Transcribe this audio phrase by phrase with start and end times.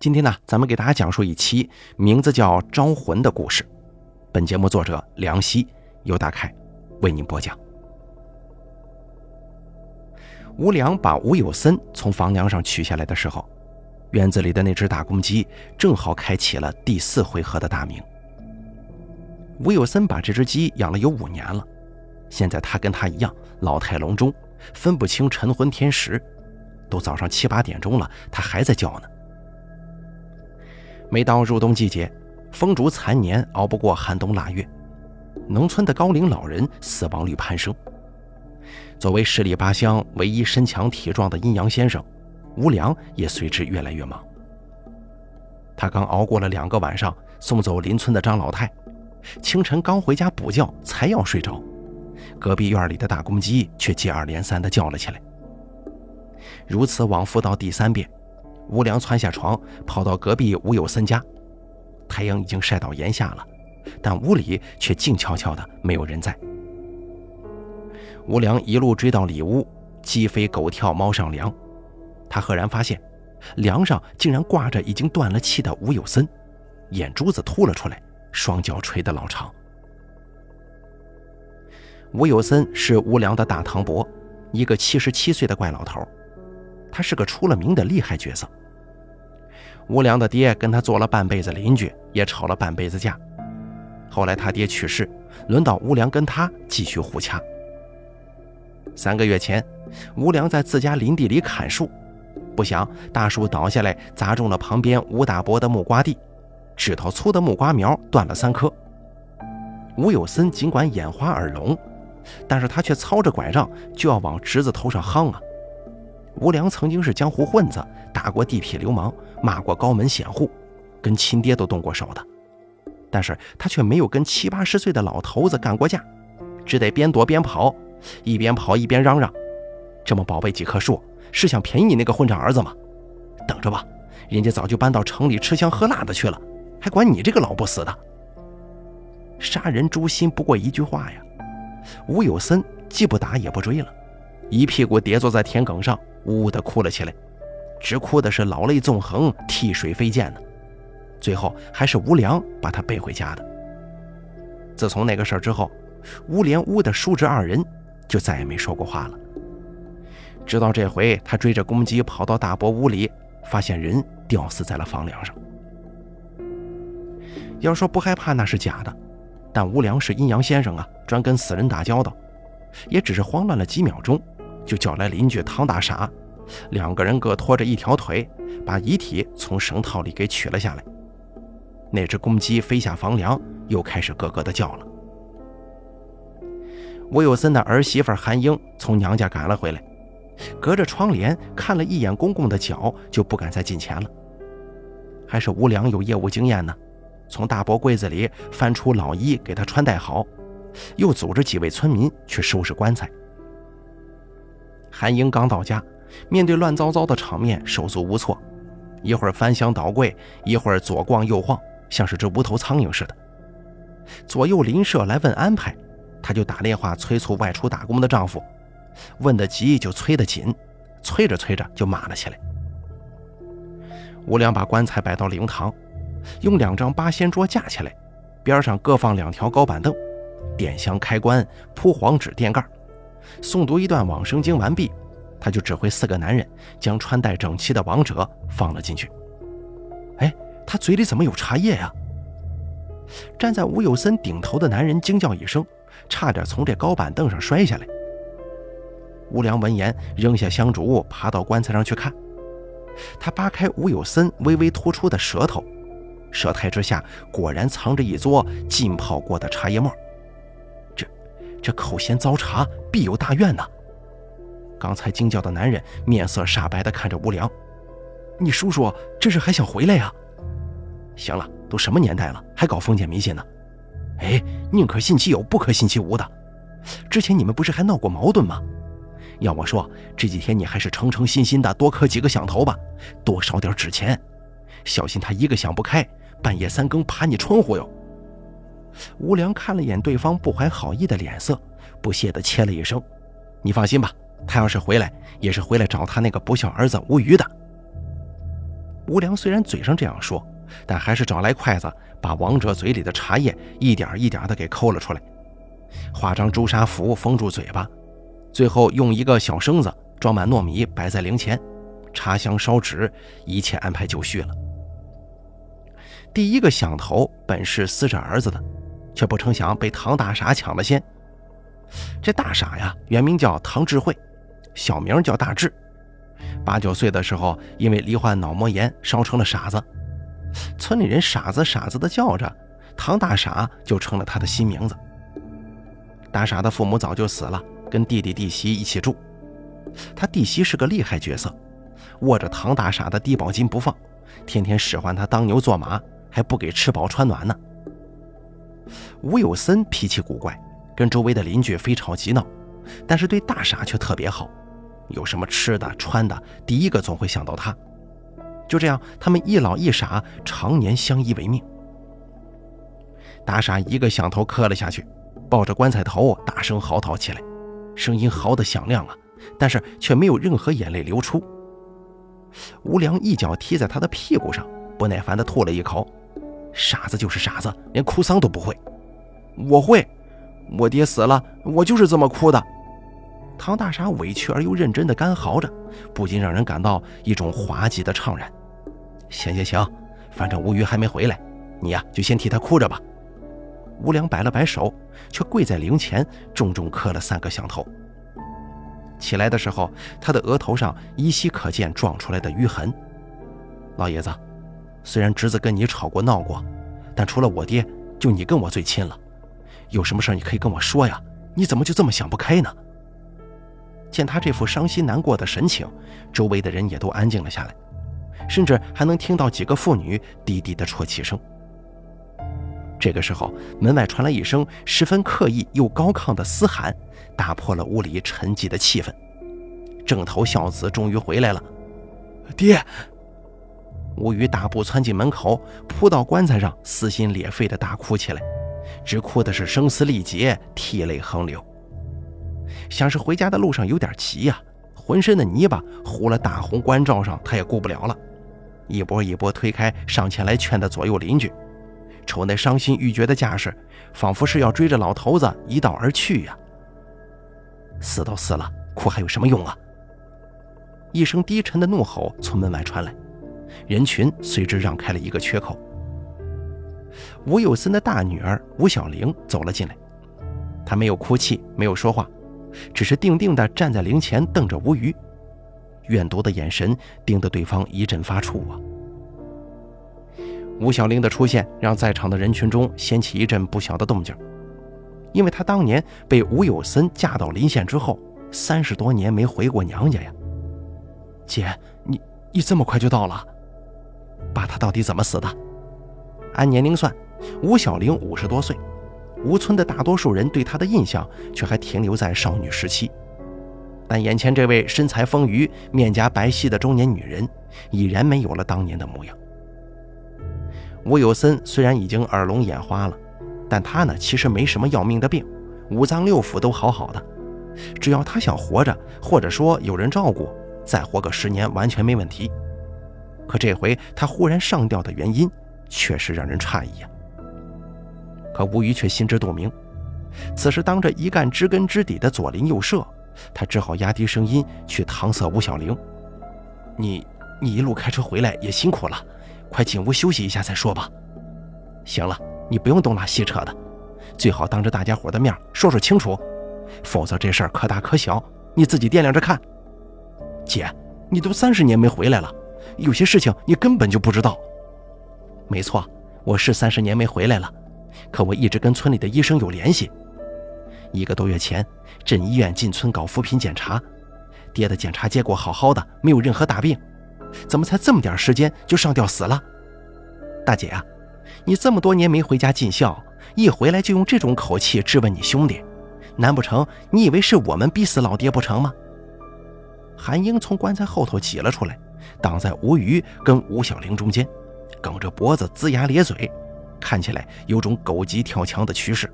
[0.00, 3.68] 今天呢，咱们给大家讲述一期名字叫《招魂》的故事。
[4.30, 5.66] 本节目作者梁希，
[6.04, 6.54] 由大凯
[7.02, 7.58] 为您播讲。
[10.56, 13.44] 吴良把吴有森从房梁上取下来的时候，
[14.12, 15.44] 院子里的那只大公鸡
[15.76, 18.00] 正好开启了第四回合的大鸣。
[19.64, 21.66] 吴有森把这只鸡养了有五年了，
[22.30, 24.32] 现在他跟他一样老态龙钟，
[24.74, 26.22] 分不清晨昏天时，
[26.88, 29.08] 都早上七八点钟了，他还在叫呢。
[31.10, 32.10] 每到入冬季节，
[32.52, 34.68] 风烛残年，熬不过寒冬腊月，
[35.48, 37.74] 农村的高龄老人死亡率攀升。
[38.98, 42.04] 作为十里八乡唯一身强体壮的阴阳先生，
[42.56, 44.22] 吴良也随之越来越忙。
[45.74, 48.70] 他刚熬过了两个晚上送走邻村的张老太，
[49.40, 51.62] 清晨刚回家补觉，才要睡着，
[52.38, 55.18] 隔壁院里的大公鸡却接二连三地叫了起来。
[56.66, 58.06] 如此往复到第三遍。
[58.68, 61.22] 吴良窜下床，跑到隔壁吴有森家。
[62.08, 63.46] 太阳已经晒到檐下了，
[64.02, 66.36] 但屋里却静悄悄的，没有人在。
[68.26, 69.66] 吴良一路追到里屋，
[70.02, 71.52] 鸡飞狗跳，猫上梁。
[72.28, 73.00] 他赫然发现，
[73.56, 76.28] 梁上竟然挂着已经断了气的吴有森，
[76.90, 79.50] 眼珠子凸了出来，双脚垂得老长。
[82.12, 84.06] 吴有森是吴良的大堂伯，
[84.52, 86.06] 一个七十七岁的怪老头。
[86.90, 88.48] 他是个出了名的厉害角色。
[89.88, 93.18] 吴良的爹跟他做了半辈子邻居，也吵了半辈子架。
[94.10, 95.08] 后来他爹去世，
[95.48, 97.40] 轮到吴良跟他继续互掐。
[98.94, 99.64] 三个月前，
[100.16, 101.90] 吴良在自家林地里砍树，
[102.54, 106.18] 不想大树倒下来砸中了旁边吴大伯的木瓜地，
[106.76, 108.72] 指头粗的木瓜苗断了三棵。
[109.96, 111.76] 吴有森尽管眼花耳聋，
[112.46, 115.40] 但是他却操着拐杖就要往侄子头上夯啊。
[116.40, 120.50] 吴良曾经是江湖混子，打过地痞流氓，骂过高门显户，
[121.02, 122.24] 跟亲爹都动过手的。
[123.10, 126.04] 但是他却没有跟七八十岁的老头子干过架，
[126.64, 127.74] 只得边躲边跑，
[128.22, 129.32] 一边跑一边嚷嚷
[130.04, 132.72] ：“这么宝贝几棵树，是想便宜你那个混账儿子吗？
[133.46, 133.84] 等着吧，
[134.28, 136.40] 人家早就搬到城里吃香喝辣的去了，
[136.80, 137.98] 还管你这个老不死的？
[139.38, 141.22] 杀人诛心不过一句话呀！”
[142.06, 143.88] 吴有森既不打也不追了，
[144.50, 145.98] 一屁股跌坐在田埂上。
[146.24, 147.14] 呜呜地哭了起来，
[147.80, 150.40] 直哭的是老泪纵横，涕水飞溅呢。
[151.20, 153.44] 最后还是吴良把他背回家的。
[154.76, 155.70] 自从那个事儿之后，
[156.28, 157.64] 吴连屋的叔侄二人
[158.06, 159.18] 就再也没说过话了。
[160.46, 163.10] 直到这回，他追着公鸡跑到大伯屋里，
[163.44, 165.34] 发现人吊死在了房梁上。
[167.60, 168.96] 要说不害怕那是假的，
[169.52, 172.16] 但吴良是阴阳先生啊，专跟死人打交道，
[172.88, 174.20] 也只是慌乱了几秒钟。
[174.68, 176.08] 就叫来邻居唐大傻，
[176.72, 178.28] 两个人各拖着一条腿，
[178.66, 180.84] 把遗体从绳套里给取了下来。
[181.90, 184.86] 那只公鸡飞下房梁，又开始咯咯的叫了。
[187.10, 189.82] 吴有森的儿媳妇韩英从娘家赶了回来，
[190.60, 194.10] 隔着窗帘看了一眼公公的脚，就不敢再近前了。
[195.26, 196.74] 还是吴良有业务经验呢，
[197.30, 200.26] 从大伯柜子里翻出老衣给他穿戴好，
[200.96, 203.10] 又组织几位村民去收拾棺材。
[204.98, 205.80] 韩英刚到家，
[206.28, 208.36] 面对乱糟糟的场面，手足无措，
[209.00, 211.56] 一会儿翻箱倒柜，一会儿左逛右晃，
[211.88, 213.16] 像是只无头苍蝇似的。
[214.26, 215.72] 左右邻舍来问安排，
[216.20, 218.42] 她就打电话催促外出打工的丈夫，
[219.18, 220.52] 问得急就催得紧，
[221.00, 222.40] 催着催着就骂了起来。
[224.26, 225.72] 吴良把棺材摆到灵堂，
[226.40, 227.94] 用两张八仙桌架起来，
[228.42, 229.94] 边上各放两条高板凳，
[230.56, 232.66] 点香开棺，铺黄纸垫盖。
[233.42, 234.90] 诵读一段往生经完毕，
[235.40, 236.46] 他就指挥四个男人
[236.80, 239.10] 将穿戴整齐的王者放了进去。
[240.18, 240.34] 哎，
[240.66, 241.92] 他嘴里怎么有茶叶呀？
[243.38, 245.64] 站在吴有森顶头的男人惊叫一声，
[246.08, 247.86] 差点从这高板凳上摔下来。
[249.30, 252.12] 吴良闻言扔下香烛，爬到棺材上去看。
[253.20, 255.64] 他扒开吴有森微微突出的舌头，
[256.30, 257.02] 舌苔之下
[257.32, 259.90] 果然藏着一撮浸泡过的茶叶沫。
[261.62, 263.66] 这口嫌遭查，必有大怨呐！
[264.78, 267.50] 刚才惊叫的男人面色煞白地看着吴良
[268.38, 270.12] ：“你叔叔这是还想回来呀？”
[271.16, 273.44] 行了，都什么年代了，还搞封建迷信呢？
[274.20, 276.30] 哎，宁可信其有，不可信其无的。
[277.10, 278.62] 之前你们不是还闹过矛盾吗？
[279.40, 282.76] 要我说，这几天你还是诚诚心心的多磕几个响头吧，
[283.24, 284.20] 多烧点纸钱，
[284.84, 286.08] 小心他一个想不开，
[286.42, 287.88] 半夜三更爬你窗户哟。
[289.18, 291.60] 吴良看了眼对方不怀好意的脸色，
[292.00, 293.02] 不屑地切了一声
[293.62, 294.10] ：“你放心吧，
[294.46, 297.44] 他要是回来，也是回来找他那个不孝儿子吴瑜的。”
[299.08, 300.44] 吴良虽然嘴上这样说，
[300.86, 301.90] 但还是找来筷子，
[302.20, 305.20] 把王者嘴里的茶叶一点一点的给抠了出来，
[306.12, 307.88] 画张朱砂符封住嘴巴，
[308.52, 311.58] 最后用一个小生子装满糯米摆在灵前，
[312.12, 313.10] 插香烧纸，
[313.46, 314.54] 一切安排就绪了。
[316.34, 318.62] 第一个响头本是撕着儿子的，
[319.18, 321.02] 却不成想被唐大傻抢了先。
[322.22, 324.16] 这大傻呀，原名叫唐智慧，
[324.76, 325.74] 小名叫大智。
[326.64, 329.82] 八九岁的时候，因为罹患脑膜炎，烧成了傻子。
[330.78, 332.56] 村里人傻子傻子的叫着，
[332.96, 334.96] 唐大傻就成了他的新名字。
[336.30, 337.60] 大傻的父母早就死了，
[337.90, 339.16] 跟弟弟弟媳一起住。
[340.14, 341.52] 他弟媳是个厉害角色，
[342.20, 343.92] 握着唐大傻的低保金不放，
[344.46, 346.00] 天天使唤他当牛做马，
[346.30, 347.52] 还不给吃饱穿暖呢。
[349.22, 350.58] 吴有森脾气古怪，
[350.96, 352.46] 跟周围的邻居非吵即闹，
[353.06, 354.48] 但是对大傻却特别好。
[355.08, 357.74] 有什么吃的穿的，第一个总会想到他。
[358.68, 361.62] 就这样，他们一老一傻，常年相依为命。
[363.46, 365.06] 大傻一个响头磕了下去，
[365.48, 367.40] 抱着棺材头大声嚎啕起来，
[367.94, 369.16] 声音嚎得响亮啊，
[369.58, 371.42] 但是却没有任何眼泪流出。
[372.82, 374.66] 吴良一脚踢在他的屁股上，
[374.98, 376.06] 不耐烦地吐了一口
[376.72, 378.78] ：“傻子就是傻子，连哭丧都不会。
[379.68, 380.06] 我会，
[380.78, 382.62] 我爹死了，我就是这么哭的。”
[383.58, 385.68] 唐大傻委屈而又认真的干嚎着，
[386.14, 388.48] 不禁让人感到一种滑稽的怅然。
[389.30, 389.92] 行行行，
[390.30, 391.40] 反正吴余还没回来，
[391.80, 393.00] 你呀就先替他哭着吧。
[394.00, 394.94] 吴良摆了摆手，
[395.28, 396.24] 却跪在灵前，
[396.54, 397.84] 重重磕了三个响头。
[399.18, 399.90] 起来的时候，
[400.20, 402.94] 他的额头上依稀可见撞出来的淤痕。
[403.96, 404.32] 老爷子，
[405.08, 406.62] 虽然侄子跟你吵过闹过，
[407.16, 407.82] 但除了我爹，
[408.18, 409.18] 就你跟我最亲了。
[409.88, 411.18] 有什么事你可以跟我说呀，
[411.54, 412.70] 你怎么就这么想不开呢？
[414.10, 415.88] 见他这副伤心难过的神情，
[416.30, 417.74] 周围的人也都安静了下来，
[418.50, 421.40] 甚至还能听到几个妇女低低的啜泣声。
[423.00, 423.50] 这个时候，
[423.80, 426.94] 门外传来一声十分刻意又高亢的嘶喊，
[427.34, 429.10] 打破了屋里沉寂的气氛。
[430.04, 431.62] 正头孝子终于回来了，
[432.54, 432.78] 爹！
[434.16, 438.42] 吴宇大步窜进门口，扑到棺材上，撕心裂肺的大哭起来，
[439.04, 441.64] 只哭的是声嘶力竭，涕泪横流。
[442.90, 444.60] 想是回家的路上有点急呀，
[444.94, 448.16] 浑身的泥巴糊了大红棺罩上，他也顾不了了，
[448.88, 451.52] 一波一波推开上前来劝的左右邻居，
[452.26, 453.72] 瞅那伤心欲绝的架势，
[454.12, 456.58] 仿佛是要追着老头子一道而去呀。
[458.00, 459.76] 死都死了，哭还有什么用啊？
[461.12, 463.14] 一声低沉的怒吼从门外传来，
[463.86, 465.78] 人群随之让开了一个缺口。
[467.46, 469.96] 吴有森的大女儿吴小玲走了进来，
[470.84, 472.28] 她没有哭泣，没有说话。
[472.92, 475.14] 只是定定地站在灵前，瞪着吴余，
[476.08, 478.78] 怨毒的眼神盯得对方一阵发怵啊。
[480.78, 484.36] 吴小玲的出现让在场的人群中掀起一阵不小的动静，
[485.32, 488.18] 因为她当年被吴有森嫁到临县之后，
[488.52, 490.32] 三十多年没回过娘家呀。
[491.46, 491.74] 姐，
[492.04, 492.20] 你
[492.52, 493.44] 你这么快就到了？
[494.54, 495.48] 爸他到底怎么死的？
[496.54, 497.14] 按年龄算，
[497.62, 498.76] 吴小玲五十多岁。
[499.44, 501.24] 吴村的大多数人对她的印象
[501.54, 503.08] 却还停留在少女时期，
[504.08, 507.48] 但眼前这位身材丰腴、面颊白皙的中年女人，
[507.92, 509.36] 已然没有了当年的模样。
[511.04, 513.16] 吴有森虽然已经耳聋眼花了，
[513.68, 515.46] 但他呢其实没什么要命的病，
[515.90, 517.22] 五脏六腑都好好的，
[518.00, 520.48] 只要他想活着，或者说有人照顾，
[520.84, 522.50] 再活个十年完全没问题。
[523.48, 525.50] 可这回他忽然上吊的原因，
[525.88, 527.08] 确实让人诧异呀。
[528.54, 529.70] 可吴余却心知肚明，
[530.54, 533.06] 此时当着一干知根知底的左邻右舍，
[533.54, 535.96] 他只好压低声音去搪塞吴小玲
[536.96, 537.26] ：“你
[537.60, 539.16] 你一路开车回来也辛苦了，
[539.70, 541.08] 快进屋休息一下再说吧。
[542.04, 542.38] 行了，
[542.68, 543.74] 你不用东拉西扯的，
[544.36, 546.38] 最好当着大家伙的面说说清楚，
[547.04, 548.42] 否则这事儿可大可小，
[548.74, 549.60] 你自己掂量着看。
[550.64, 550.90] 姐，
[551.30, 552.52] 你都三十年没回来了，
[552.96, 554.58] 有些事情你根本就不知道。
[555.68, 556.04] 没错，
[556.44, 557.72] 我是三十年没回来了。”
[558.32, 560.10] 可我一直跟村里的医生有联系。
[561.12, 561.86] 一个多月前，
[562.24, 564.00] 镇医院进村搞扶贫检查，
[564.74, 566.98] 爹的检查结果好好的，没有任何大病，
[567.68, 569.62] 怎么才这么点时间就上吊死了？
[570.66, 571.02] 大姐啊，
[571.64, 573.22] 你这么多年没回家尽孝，
[573.54, 575.82] 一回来就用这种口气质问你兄弟，
[576.36, 578.92] 难不成你以为是我们逼死老爹不成吗？
[580.16, 581.98] 韩英从棺材后头挤了出来，
[582.40, 584.46] 挡在吴瑜跟吴小玲中间，
[585.00, 586.50] 梗着脖子，龇牙咧嘴。
[587.00, 589.30] 看起来有种狗急跳墙的趋势。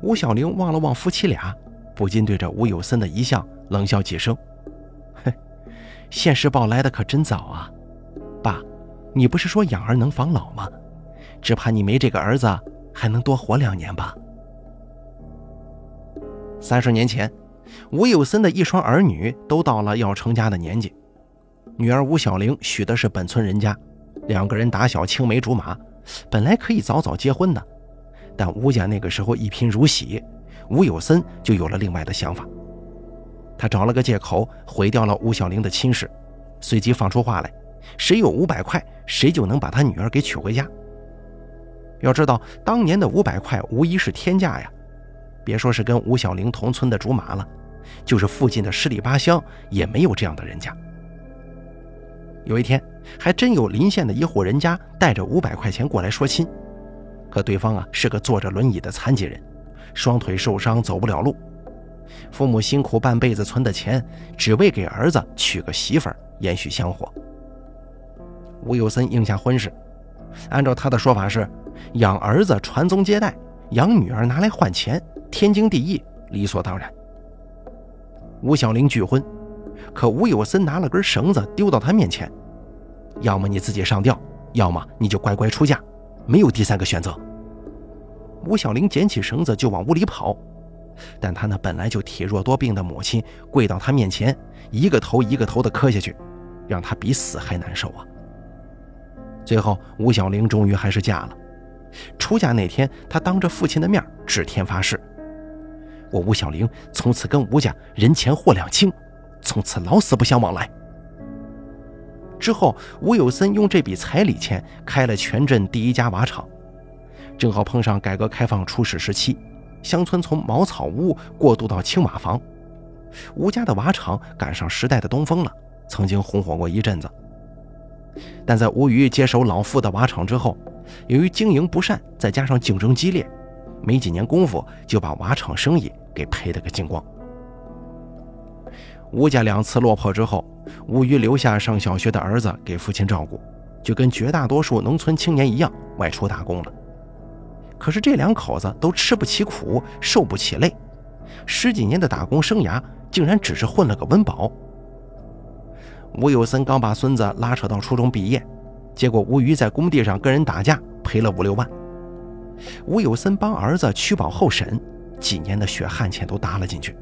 [0.00, 1.54] 吴小玲望了望夫妻俩，
[1.94, 4.36] 不禁对着吴有森的遗像冷笑几声
[5.22, 5.32] ：“嘿，
[6.10, 7.70] 现世报来的可真早啊！
[8.42, 8.60] 爸
[9.14, 10.68] 你不是说养儿能防老吗？
[11.40, 12.48] 只怕你没这个儿子，
[12.92, 14.14] 还能多活两年吧。”
[16.60, 17.30] 三十年前，
[17.90, 20.94] 吴有森的一双儿女都到了要成家的年纪。
[21.76, 23.76] 女儿吴小玲娶的是本村人家，
[24.26, 25.76] 两个人打小青梅竹马，
[26.30, 27.62] 本来可以早早结婚的。
[28.36, 30.22] 但吴家那个时候一贫如洗，
[30.70, 32.46] 吴有森就有了另外的想法。
[33.56, 36.10] 他找了个借口毁掉了吴小玲的亲事，
[36.60, 37.52] 随即放出话来：
[37.96, 40.66] 谁有五百块，谁就能把他女儿给娶回家。
[42.00, 44.70] 要知道，当年的五百块无疑是天价呀。
[45.48, 47.48] 别说是跟吴小玲同村的竹马了，
[48.04, 50.76] 就是附近的十里八乡也没有这样的人家。
[52.44, 52.78] 有一天，
[53.18, 56.46] 还真有邻县的一户人家带着五百块钱过来说亲，
[57.30, 59.42] 可对方啊是个坐着轮椅的残疾人，
[59.94, 61.34] 双腿受伤走不了路，
[62.30, 67.10] 父母辛苦半辈子存的钱，只为给儿子娶个媳妇儿延续香火。
[68.64, 69.72] 吴有森应下婚事，
[70.50, 71.48] 按照他的说法是，
[71.94, 73.34] 养儿子传宗接代，
[73.70, 75.02] 养女儿拿来换钱。
[75.30, 76.92] 天经地义，理所当然。
[78.40, 79.22] 吴小玲拒婚，
[79.92, 82.30] 可吴有森拿了根绳子丢到他面前，
[83.20, 84.18] 要么你自己上吊，
[84.52, 85.80] 要么你就乖乖出嫁，
[86.26, 87.18] 没有第三个选择。
[88.46, 90.36] 吴小玲捡起绳子就往屋里跑，
[91.20, 94.36] 但她那本来就体弱多病的母亲跪到他面前，
[94.70, 96.14] 一个头一个头的磕下去，
[96.68, 98.06] 让他比死还难受啊。
[99.44, 101.36] 最后，吴小玲终于还是嫁了。
[102.18, 105.00] 出嫁那天，她当着父亲的面指天发誓。
[106.10, 108.92] 我吴小玲从此跟吴家人前货两清，
[109.40, 110.68] 从此老死不相往来。
[112.38, 116.46] 之后，吴有森用这笔彩礼钱开了全镇第一家瓦厂，
[117.36, 119.36] 正好碰上改革开放初始时期，
[119.82, 122.40] 乡村从茅草屋过渡到青瓦房，
[123.34, 125.52] 吴家的瓦厂赶上时代的东风了，
[125.88, 127.10] 曾经红火过一阵子。
[128.46, 130.56] 但在吴余接手老傅的瓦厂之后，
[131.08, 133.28] 由于经营不善，再加上竞争激烈。
[133.82, 137.02] 没几年功夫，就把瓦厂生意给赔了个精光。
[139.10, 140.44] 吴家两次落魄之后，
[140.86, 143.40] 吴余留下上小学的儿子给父亲照顾，
[143.82, 146.72] 就跟绝大多数农村青年一样外出打工了。
[147.78, 150.76] 可是这两口子都吃不起苦，受不起累，
[151.46, 154.52] 十几年的打工生涯竟然只是混了个温饱。
[156.20, 158.44] 吴有森刚把孙子拉扯到初中毕业，
[158.94, 161.66] 结果吴余在工地上跟人打架，赔了五六万。
[162.86, 164.80] 吴有森帮儿子取保候审，
[165.20, 166.96] 几年的血汗钱都搭了进去。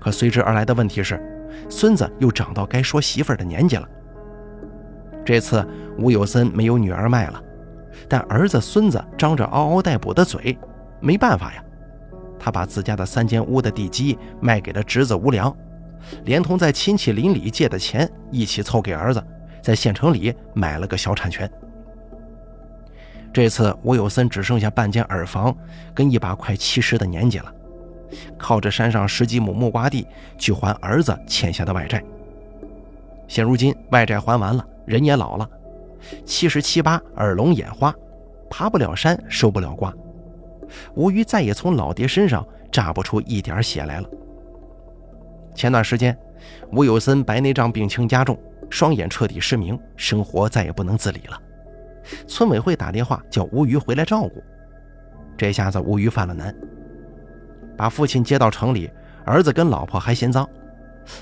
[0.00, 1.20] 可随之而来的问题是，
[1.68, 3.88] 孙子又长到该说媳妇儿的年纪了。
[5.24, 5.66] 这次
[5.98, 7.42] 吴有森没有女儿卖了，
[8.08, 10.58] 但儿子孙子张着嗷嗷待哺的嘴，
[11.00, 11.64] 没办法呀。
[12.38, 15.56] 他把自家的三间屋的地基卖给了侄子吴良，
[16.24, 19.24] 连同在亲戚邻里借的钱一起凑给儿子，
[19.62, 21.50] 在县城里买了个小产权。
[23.34, 25.52] 这次吴有森只剩下半间耳房
[25.92, 27.52] 跟一把快七十的年纪了，
[28.38, 30.06] 靠着山上十几亩木瓜地
[30.38, 32.00] 去还儿子欠下的外债。
[33.26, 35.50] 现如今外债还完了，人也老了，
[36.24, 37.92] 七十七八，耳聋眼花，
[38.48, 39.92] 爬不了山，收不了瓜。
[40.94, 44.08] 吴余再也从老爹身上榨不出一点血来了。
[45.56, 46.16] 前段时间，
[46.70, 48.38] 吴有森白内障病情加重，
[48.70, 51.36] 双眼彻底失明，生活再也不能自理了。
[52.26, 54.42] 村委会打电话叫吴余回来照顾，
[55.36, 56.54] 这下子吴余犯了难，
[57.76, 58.90] 把父亲接到城里，
[59.24, 60.48] 儿子跟老婆还嫌脏，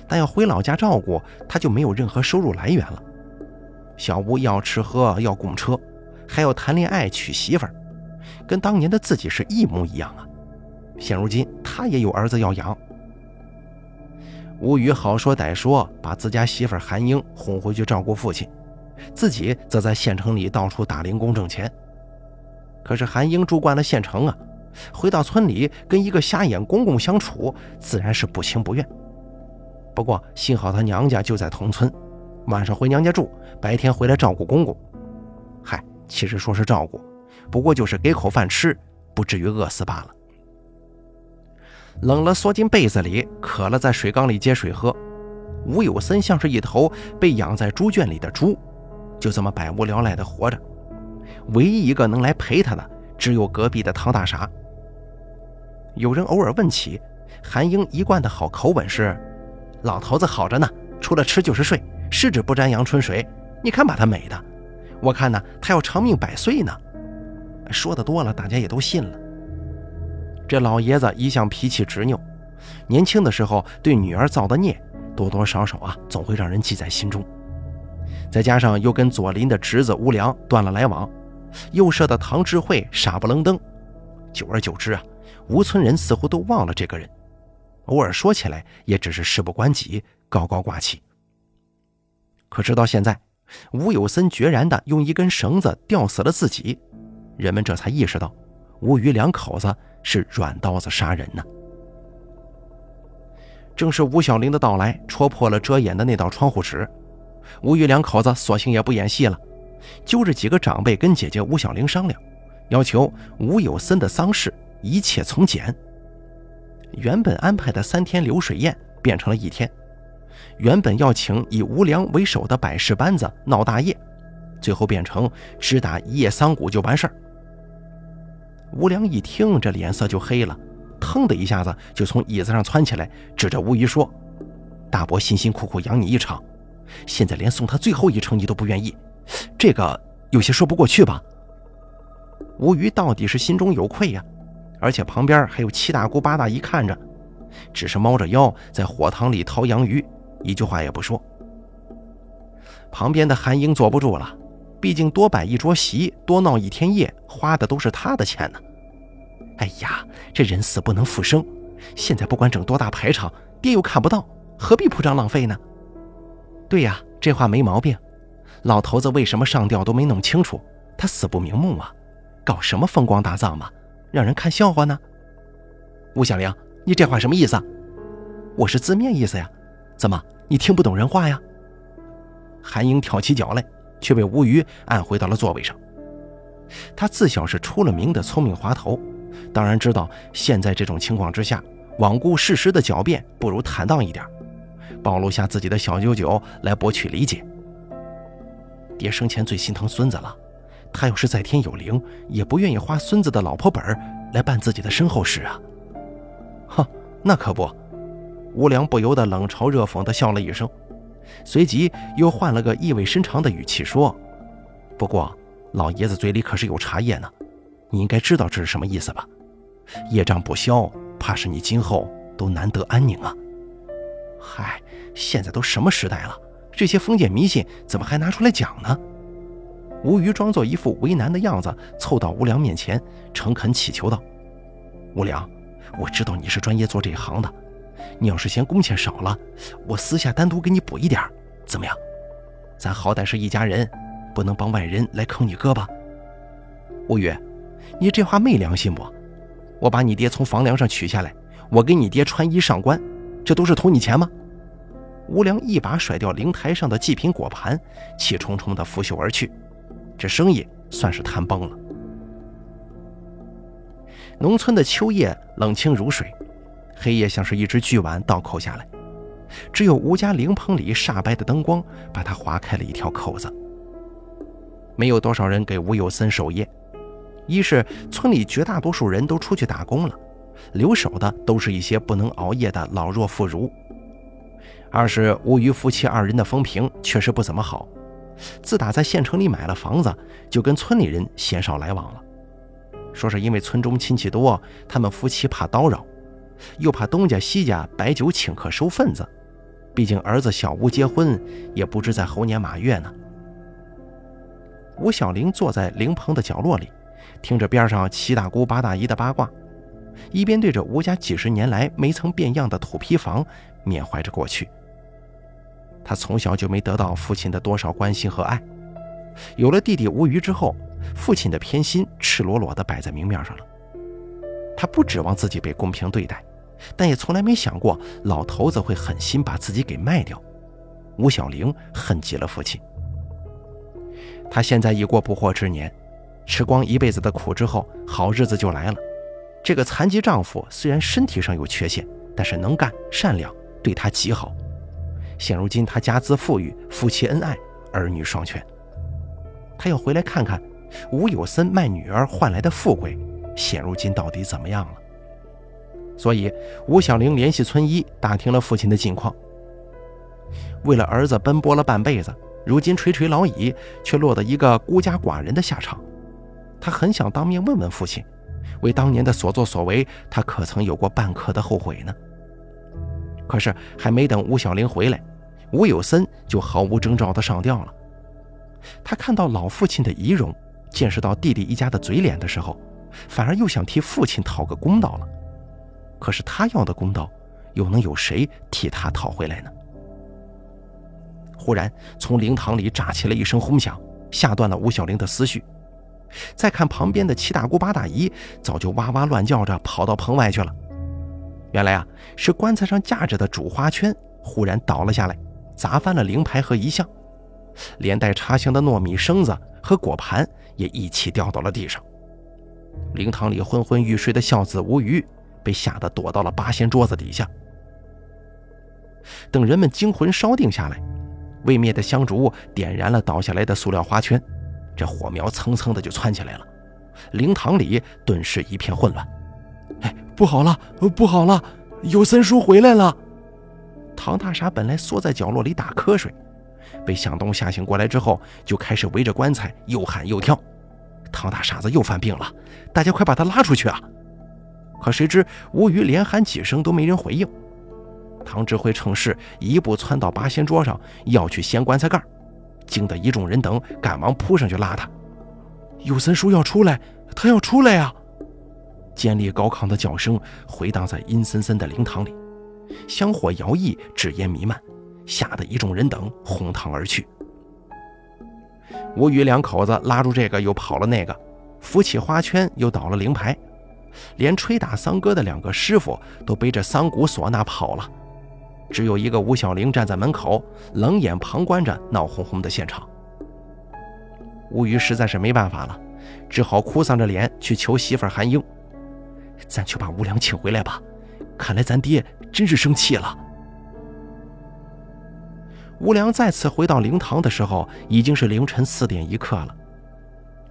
[0.06, 3.02] 但要回老家照顾，他就没有任何收入来源了。
[3.96, 5.78] 小吴要吃喝要供车，
[6.28, 7.74] 还要谈恋爱娶媳妇儿，
[8.46, 10.26] 跟当年的自己是一模一样啊。
[10.98, 12.76] 现如今他也有儿子要养，
[14.60, 18.48] 吴余好说歹说，把自家媳妇韩英哄回去照顾父亲。
[19.14, 21.71] 自己则在县城里到处打零工挣钱，
[22.85, 24.37] 可是韩英住惯了县城啊，
[24.92, 28.87] 回到村里跟一个瞎眼公公相处，自然是不情不愿。
[29.94, 31.92] 不过幸好她娘家就在同村，
[32.47, 33.30] 晚上回娘家住，
[33.61, 34.76] 白天回来照顾公公。
[35.62, 37.00] 嗨，其实说是照顾，
[37.50, 38.76] 不过就是给口饭吃，
[39.14, 40.09] 不至于饿死罢了。
[42.00, 44.97] 冷了缩进被子里，渴了在水缸里接水喝。
[45.66, 46.90] 吴有森像是一头
[47.21, 48.59] 被养在猪圈里的猪。
[49.23, 50.59] 就这么百无聊赖的活着，
[51.55, 54.50] 唯一一个能来陪他的，只有隔壁的唐大傻。
[55.95, 57.00] 有人偶尔问起，
[57.41, 59.17] 韩英一贯的好口吻是
[59.83, 60.69] ：“老头子好着呢，
[61.00, 63.25] 除了吃就是睡，十指不沾阳春水。
[63.62, 64.45] 你看把他美的，
[65.00, 66.76] 我看呢，他要长命百岁呢。”
[67.71, 69.17] 说的多了，大家也都信了。
[70.49, 72.21] 这老爷子一向脾气执拗，
[72.88, 74.76] 年轻的时候对女儿造的孽，
[75.14, 77.25] 多多少少啊，总会让人记在心中。
[78.31, 81.09] 再加上又跟左邻的侄子吴良断了来往，
[81.73, 83.59] 右舍的唐智慧傻不愣登，
[84.33, 85.02] 久而久之啊，
[85.49, 87.09] 吴村人似乎都忘了这个人，
[87.87, 91.02] 偶尔说起来也只是事不关己，高高挂起。
[92.49, 93.19] 可直到现在，
[93.73, 96.78] 吴有森决然地用一根绳子吊死了自己，
[97.37, 98.33] 人们这才意识到，
[98.81, 101.42] 吴余两口子是软刀子杀人呢。
[103.75, 106.88] 正是吴小玲的到来，戳破了遮掩的那道窗户纸。
[107.62, 109.38] 吴余两口子索性也不演戏了，
[110.04, 112.20] 揪着几个长辈跟姐姐吴小玲商量，
[112.68, 115.75] 要求吴有森的丧事一切从简。
[116.92, 119.70] 原本安排的三天流水宴变成了一天，
[120.58, 123.96] 原本要请以吴良为首的百事班子闹大夜，
[124.61, 127.14] 最后变成只打一夜丧鼓就完事儿。
[128.75, 130.56] 吴良一听，这脸色就黑了，
[131.00, 134.08] 腾的一下子就从椅子上窜起来，指着吴余说
[134.90, 136.42] ：“大伯辛辛苦苦养你一场。”
[137.06, 138.96] 现在连送他最后一程你都不愿意，
[139.58, 141.22] 这个有些说不过去吧？
[142.58, 144.25] 吴余到底是心中有愧呀，
[144.80, 146.96] 而且旁边还有七大姑八大姨看着，
[147.72, 150.04] 只是猫着腰在火塘里掏洋鱼，
[150.42, 151.20] 一句话也不说。
[152.90, 154.37] 旁边的韩英坐不住了，
[154.80, 158.58] 毕竟多摆一桌席，多闹一天夜，花的都是他的钱呢。
[159.58, 161.44] 哎呀，这人死不能复生，
[161.96, 164.26] 现在不管整多大排场，爹又看不到，
[164.58, 165.56] 何必铺张浪费呢？
[166.73, 167.95] 对呀，这话没毛病。
[168.62, 170.59] 老头子为什么上吊都没弄清楚？
[170.97, 171.93] 他死不瞑目啊！
[172.43, 173.69] 搞什么风光大葬嘛，
[174.11, 174.99] 让人看笑话呢？
[176.14, 176.50] 吴小玲，
[176.87, 177.62] 你这话什么意思？
[178.57, 179.47] 我是字面意思呀。
[179.99, 181.38] 怎么，你听不懂人话呀？
[182.62, 183.62] 韩英跳起脚来，
[184.00, 185.76] 却被吴瑜按回到了座位上。
[186.97, 188.99] 他自小是出了名的聪明滑头，
[189.52, 191.62] 当然知道现在这种情况之下，
[191.99, 194.25] 罔顾事实的狡辩不如坦荡一点。
[195.02, 197.44] 暴露下自己的小九九来博取理解。
[198.99, 200.35] 爹生前最心疼孙子了，
[200.92, 203.82] 他要是在天有灵，也不愿意花孙子的老婆本
[204.32, 205.60] 来办自己的身后事啊！
[206.69, 206.86] 哼，
[207.23, 207.69] 那可不。
[208.54, 210.69] 吴良不由得冷嘲热讽地笑了一声，
[211.43, 214.15] 随即又换了个意味深长的语气说
[214.99, 215.34] ：“不过
[215.73, 217.28] 老爷子嘴里可是有茶叶呢，
[217.88, 219.26] 你应该知道这是什么意思吧？
[220.10, 223.34] 业障不消，怕是你今后都难得安宁啊！”
[224.38, 224.81] 嗨，
[225.14, 226.36] 现在都什么时代了，
[226.72, 228.98] 这些封建迷信怎么还拿出来讲呢？
[230.04, 233.00] 吴瑜装作一副为难的样子，凑到吴良面前，
[233.32, 234.20] 诚恳祈求道
[235.14, 235.48] ：“吴良，
[235.98, 237.52] 我知道你是专业做这一行的，
[238.18, 239.38] 你要是嫌工钱少了，
[239.86, 241.22] 我私下单独给你补一点，
[241.64, 241.94] 怎么样？
[242.76, 243.88] 咱好歹是一家人，
[244.34, 245.86] 不能帮外人来坑你哥吧？”
[247.08, 247.32] 吴宇，
[248.00, 249.06] 你这话没良心不？
[249.78, 251.32] 我把你爹从房梁上取下来，
[251.70, 253.00] 我给你爹穿衣上棺。
[253.44, 254.28] 这都是图你钱吗？
[255.28, 257.78] 吴良一把甩掉灵台上的祭品果盘，
[258.19, 259.50] 气冲冲地拂袖而去。
[260.19, 261.78] 这生意算是谈崩了。
[264.39, 266.32] 农村的秋夜冷清如水，
[266.97, 268.87] 黑夜像是一只巨碗倒扣下来，
[269.73, 271.82] 只有吴家灵棚里煞白的灯光
[272.13, 273.52] 把它划开了一条口子。
[274.97, 276.69] 没有多少人给吴有森守夜，
[277.47, 280.19] 一是村里绝大多数人都出去打工了。
[280.73, 283.71] 留守的都是一些不能熬夜的老弱妇孺。
[284.93, 287.89] 二是吴余夫妻二人的风评确实不怎么好，
[288.63, 290.15] 自打在县城里买了房子，
[290.50, 292.23] 就跟村里人鲜少来往了。
[293.15, 296.05] 说是因为村中亲戚多，他们夫妻怕叨扰，
[296.78, 299.26] 又怕东家西家摆酒请客收份子。
[299.95, 301.41] 毕竟儿子小吴结婚
[301.75, 303.13] 也不知在猴年马月呢。
[304.99, 306.91] 吴小玲坐在灵棚的角落里，
[307.41, 309.50] 听着边上七大姑八大姨的八卦。
[310.31, 313.45] 一边对着吴家几十年来没曾变样的土坯房
[313.85, 314.69] 缅怀着过去。
[316.04, 318.60] 他从小就没得到父亲的多少关心和爱，
[319.56, 320.75] 有了弟弟吴余之后，
[321.15, 323.65] 父亲的偏心赤裸裸地摆在明面上了。
[324.76, 326.43] 他不指望自己被公平对待，
[326.97, 330.41] 但也从来没想过老头子会狠心把自己给卖掉。
[331.19, 332.80] 吴小玲恨极了父亲。
[334.50, 335.93] 他现在已过不惑之年，
[336.47, 338.97] 吃光一辈子的苦之后，好日子就来了。
[339.62, 344.52] 这个残疾丈夫虽然身体上有缺陷，但是能干、善良，对她极好。
[345.43, 347.59] 现如今他家资富裕，夫妻恩爱，
[347.93, 348.65] 儿女双全。
[349.76, 350.63] 他要回来看看
[351.11, 353.19] 吴有森卖女儿换来的富贵，
[353.57, 354.93] 现如今到底怎么样了。
[356.17, 356.52] 所以
[356.87, 359.35] 吴小玲联系村医打听了父亲的近况。
[360.85, 362.33] 为了儿子奔波了半辈子，
[362.65, 363.75] 如今垂垂老矣，
[364.05, 366.00] 却落得一个孤家寡人的下场。
[366.81, 368.25] 他很想当面问问父亲。
[368.81, 372.15] 为当年的所作所为，他可曾有过半刻的后悔呢？
[373.49, 375.21] 可是还没等吴小玲回来，
[375.73, 377.93] 吴有森就毫无征兆地上吊了，
[379.02, 380.54] 他看到老父亲的遗容，
[380.91, 382.78] 见识到弟弟一家的嘴脸的时候，
[383.28, 385.28] 反而又想替父亲讨个公道了。
[386.19, 387.30] 可是他要的公道，
[387.75, 389.71] 又能有谁替他讨回来呢？
[391.56, 395.65] 忽然，从灵堂里炸起了一声轰响，吓断了吴小玲的思绪。
[396.54, 398.30] 再看旁边的七大姑八大姨，
[398.63, 400.75] 早就哇哇乱叫着跑到棚外去了。
[401.73, 402.06] 原来啊，
[402.37, 405.37] 是棺材上架着的主花圈忽然倒了下来，
[405.75, 407.06] 砸翻了灵牌和遗像，
[407.99, 412.02] 连带插香的糯米生子和果盘也一起掉到了地上。
[413.15, 415.25] 灵堂里昏昏欲睡的孝子无虞
[415.63, 417.49] 被吓得躲到了八仙桌子底下。
[419.50, 421.00] 等人们惊魂稍定下来，
[421.65, 424.43] 未灭的香烛点燃了倒下来的塑料花圈，
[424.97, 426.67] 这火苗蹭蹭的就窜起来了，
[427.32, 429.26] 灵堂里顿时一片混乱。
[430.02, 430.78] 哎，不好了，
[431.17, 431.63] 不好了！
[432.02, 433.17] 有森叔回来了。
[434.25, 436.32] 唐大傻本来缩在角落里打瞌睡，
[437.04, 440.56] 被向东吓醒过来之后，就开始围着棺材又喊又跳。
[441.32, 442.49] 唐大傻子又犯病了，
[442.95, 444.00] 大家快把他拉出去啊！
[445.02, 447.45] 可谁知吴虞连喊几声都没人回应。
[448.45, 452.23] 唐志辉趁势一步窜到八仙桌上，要去掀棺材盖，
[452.87, 455.11] 惊得一众人等赶忙扑上去拉他。
[455.99, 457.00] 有森叔要出来，
[457.35, 458.15] 他要出来呀！
[459.17, 462.32] 尖利高亢的叫声回荡在阴森森的灵堂里，
[463.09, 464.81] 香火摇曳，纸烟弥漫，
[465.26, 467.26] 吓得一众人等哄堂而去。
[469.17, 471.35] 吴宇两口子拉住这个，又跑了那个，
[471.81, 473.57] 扶起花圈，又倒了灵牌，
[474.37, 478.11] 连吹打丧歌的两个师傅都背着丧鼓唢呐跑了，
[478.91, 480.63] 只有一个吴小玲站在门口，
[480.95, 483.07] 冷眼旁观着闹哄哄的现场。
[484.71, 486.00] 吴宇实在是没办法了，
[486.49, 488.63] 只好哭丧着脸去求媳妇韩英。
[489.69, 491.00] 咱去把吴良请回来吧，
[491.56, 493.38] 看来咱爹真是生气了。
[496.00, 499.75] 吴良再次回到灵堂的时候，已经是凌晨四点一刻了。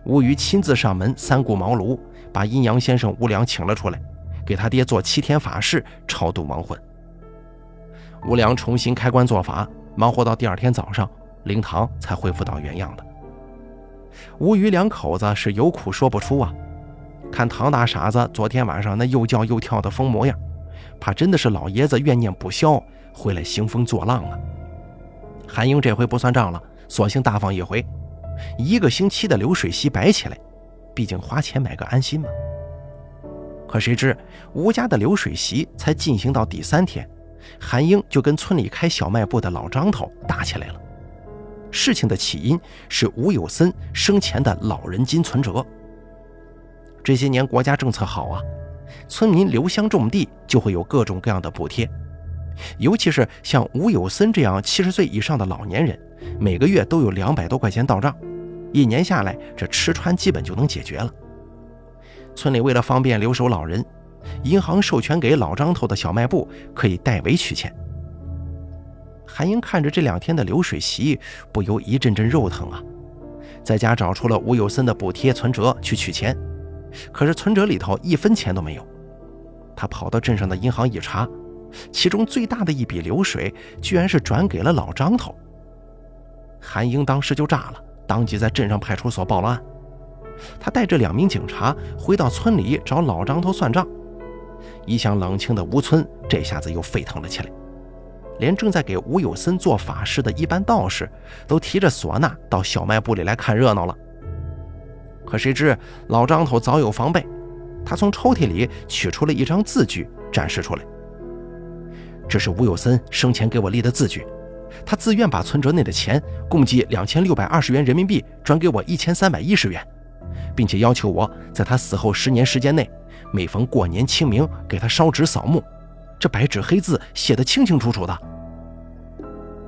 [0.03, 1.97] 吴瑜亲自上门，三顾茅庐，
[2.33, 4.01] 把阴阳先生吴良请了出来，
[4.45, 6.77] 给他爹做七天法事，超度亡魂。
[8.27, 11.09] 吴良重新开棺做法，忙活到第二天早上，
[11.43, 13.05] 灵堂才恢复到原样的。
[14.39, 16.53] 吴瑜两口子是有苦说不出啊。
[17.31, 20.37] 看唐大傻子昨天晚上那又叫又跳的疯模样，
[21.01, 24.39] 怕真的是老爷子怨念不消，回来兴风作浪了。
[25.47, 27.83] 韩英这回不算账了，索性大方一回，
[28.57, 30.37] 一个星期的流水席摆起来，
[30.93, 32.29] 毕竟花钱买个安心嘛。
[33.67, 34.15] 可谁知
[34.53, 37.09] 吴家的流水席才进行到第三天，
[37.59, 40.79] 韩英就跟村里开小卖部的老张头打起来了。
[41.71, 42.59] 事情的起因
[42.89, 45.65] 是吴有森生前的老人金存折。
[47.03, 48.41] 这些年国家政策好啊，
[49.07, 51.89] 村民留乡种地就会有各种各样的补贴，
[52.77, 55.99] 尤其是像吴有森这样七十岁以上的老年人，
[56.39, 58.15] 每个月都有两百多块钱到账，
[58.71, 61.11] 一年下来这吃穿基本就能解决了。
[62.35, 63.83] 村里为了方便留守老人，
[64.43, 67.73] 银行授权给老张头的小卖部可以代为取钱。
[69.25, 71.19] 韩英看着这两天的流水席，
[71.51, 72.83] 不由一阵阵肉疼啊，
[73.63, 76.37] 在家找出了吴有森的补贴存折去取钱。
[77.11, 78.87] 可是存折里头一分钱都没有，
[79.75, 81.27] 他跑到镇上的银行一查，
[81.91, 85.35] 其中最大的一笔流水居然是转给了老张头。
[86.59, 89.63] 韩英当时就炸了，当即在镇上派出所报了案。
[90.59, 93.87] 他带着两名警察回到村里找老张头算账。
[94.85, 97.51] 一向冷清的吴村这下子又沸腾了起来，
[98.39, 101.09] 连正在给吴有森做法事的一般道士
[101.47, 103.95] 都提着唢呐到小卖部里来看热闹了。
[105.31, 105.77] 可谁知
[106.09, 107.25] 老张头早有防备，
[107.85, 110.83] 他从抽屉里取出了一张字据，展示出来。
[112.27, 114.27] 这是吴有森生前给我立的字据，
[114.85, 119.81] 他自愿把存折内的钱共计两千六百二十元人民币转给我一千三百一十元，
[120.53, 122.91] 并且要求我在他死后十年时间内，
[123.31, 125.63] 每逢过年清明给他烧纸扫墓。
[126.19, 128.21] 这白纸黑字写得清清楚楚的。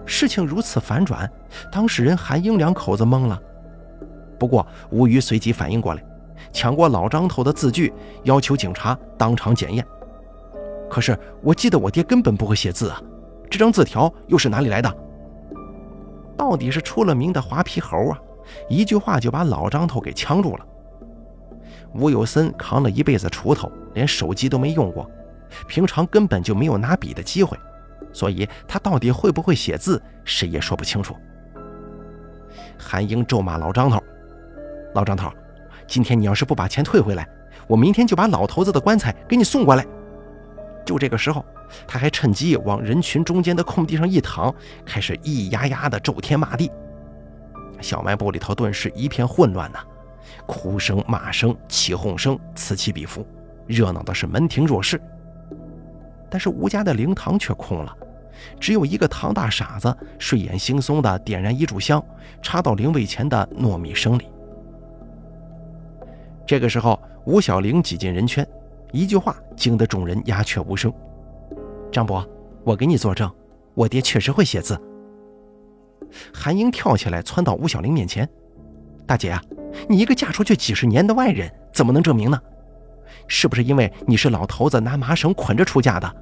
[0.05, 1.31] 事情如此反转，
[1.71, 3.41] 当事人韩英两口子懵了。
[4.39, 6.03] 不过，吴瑜随即反应过来，
[6.51, 7.93] 抢过老张头的字据，
[8.23, 9.85] 要求警察当场检验。
[10.89, 13.01] 可是，我记得我爹根本不会写字啊，
[13.49, 14.93] 这张字条又是哪里来的？
[16.37, 18.19] 到底是出了名的滑皮猴啊！
[18.67, 20.65] 一句话就把老张头给呛住了。
[21.93, 25.09] 吴有森扛了一辈子锄头，连手机都没用过，
[25.67, 27.57] 平常根本就没有拿笔的机会，
[28.11, 31.15] 所以他到底会不会写字，谁也说不清楚。
[32.77, 34.03] 韩英咒骂老张头。
[34.93, 35.31] 老张头，
[35.87, 37.27] 今天你要是不把钱退回来，
[37.67, 39.85] 我明天就把老头子的棺材给你送过来。
[40.85, 41.45] 就这个时候，
[41.87, 44.53] 他还趁机往人群中间的空地上一躺，
[44.85, 46.69] 开始咿咿呀呀的咒天骂地。
[47.81, 49.79] 小卖部里头顿时一片混乱呐，
[50.45, 53.25] 哭声、骂声、起哄声此起彼伏，
[53.65, 55.01] 热闹的是门庭若市。
[56.29, 57.95] 但是吴家的灵堂却空了，
[58.59, 62.03] 只有一个唐大傻子睡眼惺忪的点燃一炷香，
[62.41, 64.27] 插到灵位前的糯米绳里。
[66.45, 68.45] 这个时候，吴小玲挤进人圈，
[68.91, 70.93] 一句话惊得众人鸦雀无声。
[71.91, 72.27] 张伯，
[72.63, 73.31] 我给你作证，
[73.73, 74.79] 我爹确实会写字。
[76.33, 78.27] 韩英跳起来窜到吴小玲面前
[79.07, 79.41] ：“大姐啊，
[79.87, 82.39] 你一个嫁出去几十年的外人，怎么能证明呢？
[83.27, 86.15] 是不是因为你是老头子拿麻绳捆着出嫁的，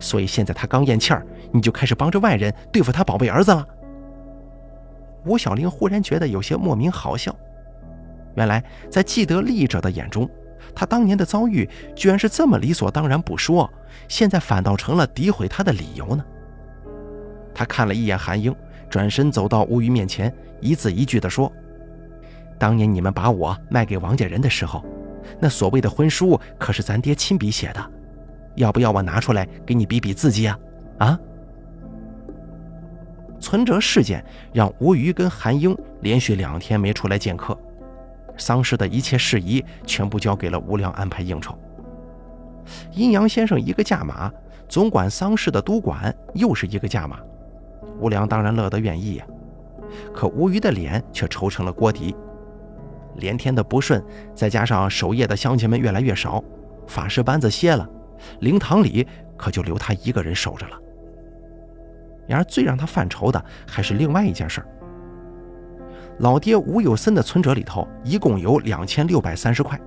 [0.00, 3.66] 所以现在他刚咽气儿，你就开始帮着外人对付他宝贝儿子了？”
[5.24, 7.34] 吴小玲忽然觉得有些莫名好笑。
[8.34, 10.28] 原来，在既得利益者的眼中，
[10.74, 13.68] 他当年的遭遇居然是这么理所当然不说，
[14.08, 16.24] 现在反倒成了诋毁他的理由呢。
[17.54, 18.54] 他看了一眼韩英，
[18.88, 21.52] 转身走到吴瑜面前，一字一句地说
[22.58, 24.84] ：“当年你们把我卖给王家人的时候，
[25.38, 27.90] 那所谓的婚书可是咱爹亲笔写的，
[28.54, 30.58] 要不要我拿出来给你比比字迹啊？”
[30.98, 31.18] 啊！
[33.40, 37.58] 存折事件让吴瑜跟韩英连续两天没出来见客。
[38.40, 41.56] 丧事的一切事宜全部交给了吴良安排应酬。
[42.92, 44.32] 阴阳先生一个价码，
[44.68, 47.20] 总管丧事的督管又是一个价码，
[48.00, 49.26] 吴良当然乐得愿意呀。
[50.14, 52.14] 可吴瑜的脸却愁成了锅底，
[53.16, 54.02] 连天的不顺，
[54.34, 56.42] 再加上守夜的乡亲们越来越少，
[56.86, 57.88] 法事班子歇了，
[58.40, 60.78] 灵堂里可就留他一个人守着了。
[62.28, 64.66] 然而最让他犯愁的还是另外一件事儿。
[66.20, 69.80] 老爹吴有森的存折里头一共有两千六百三十块，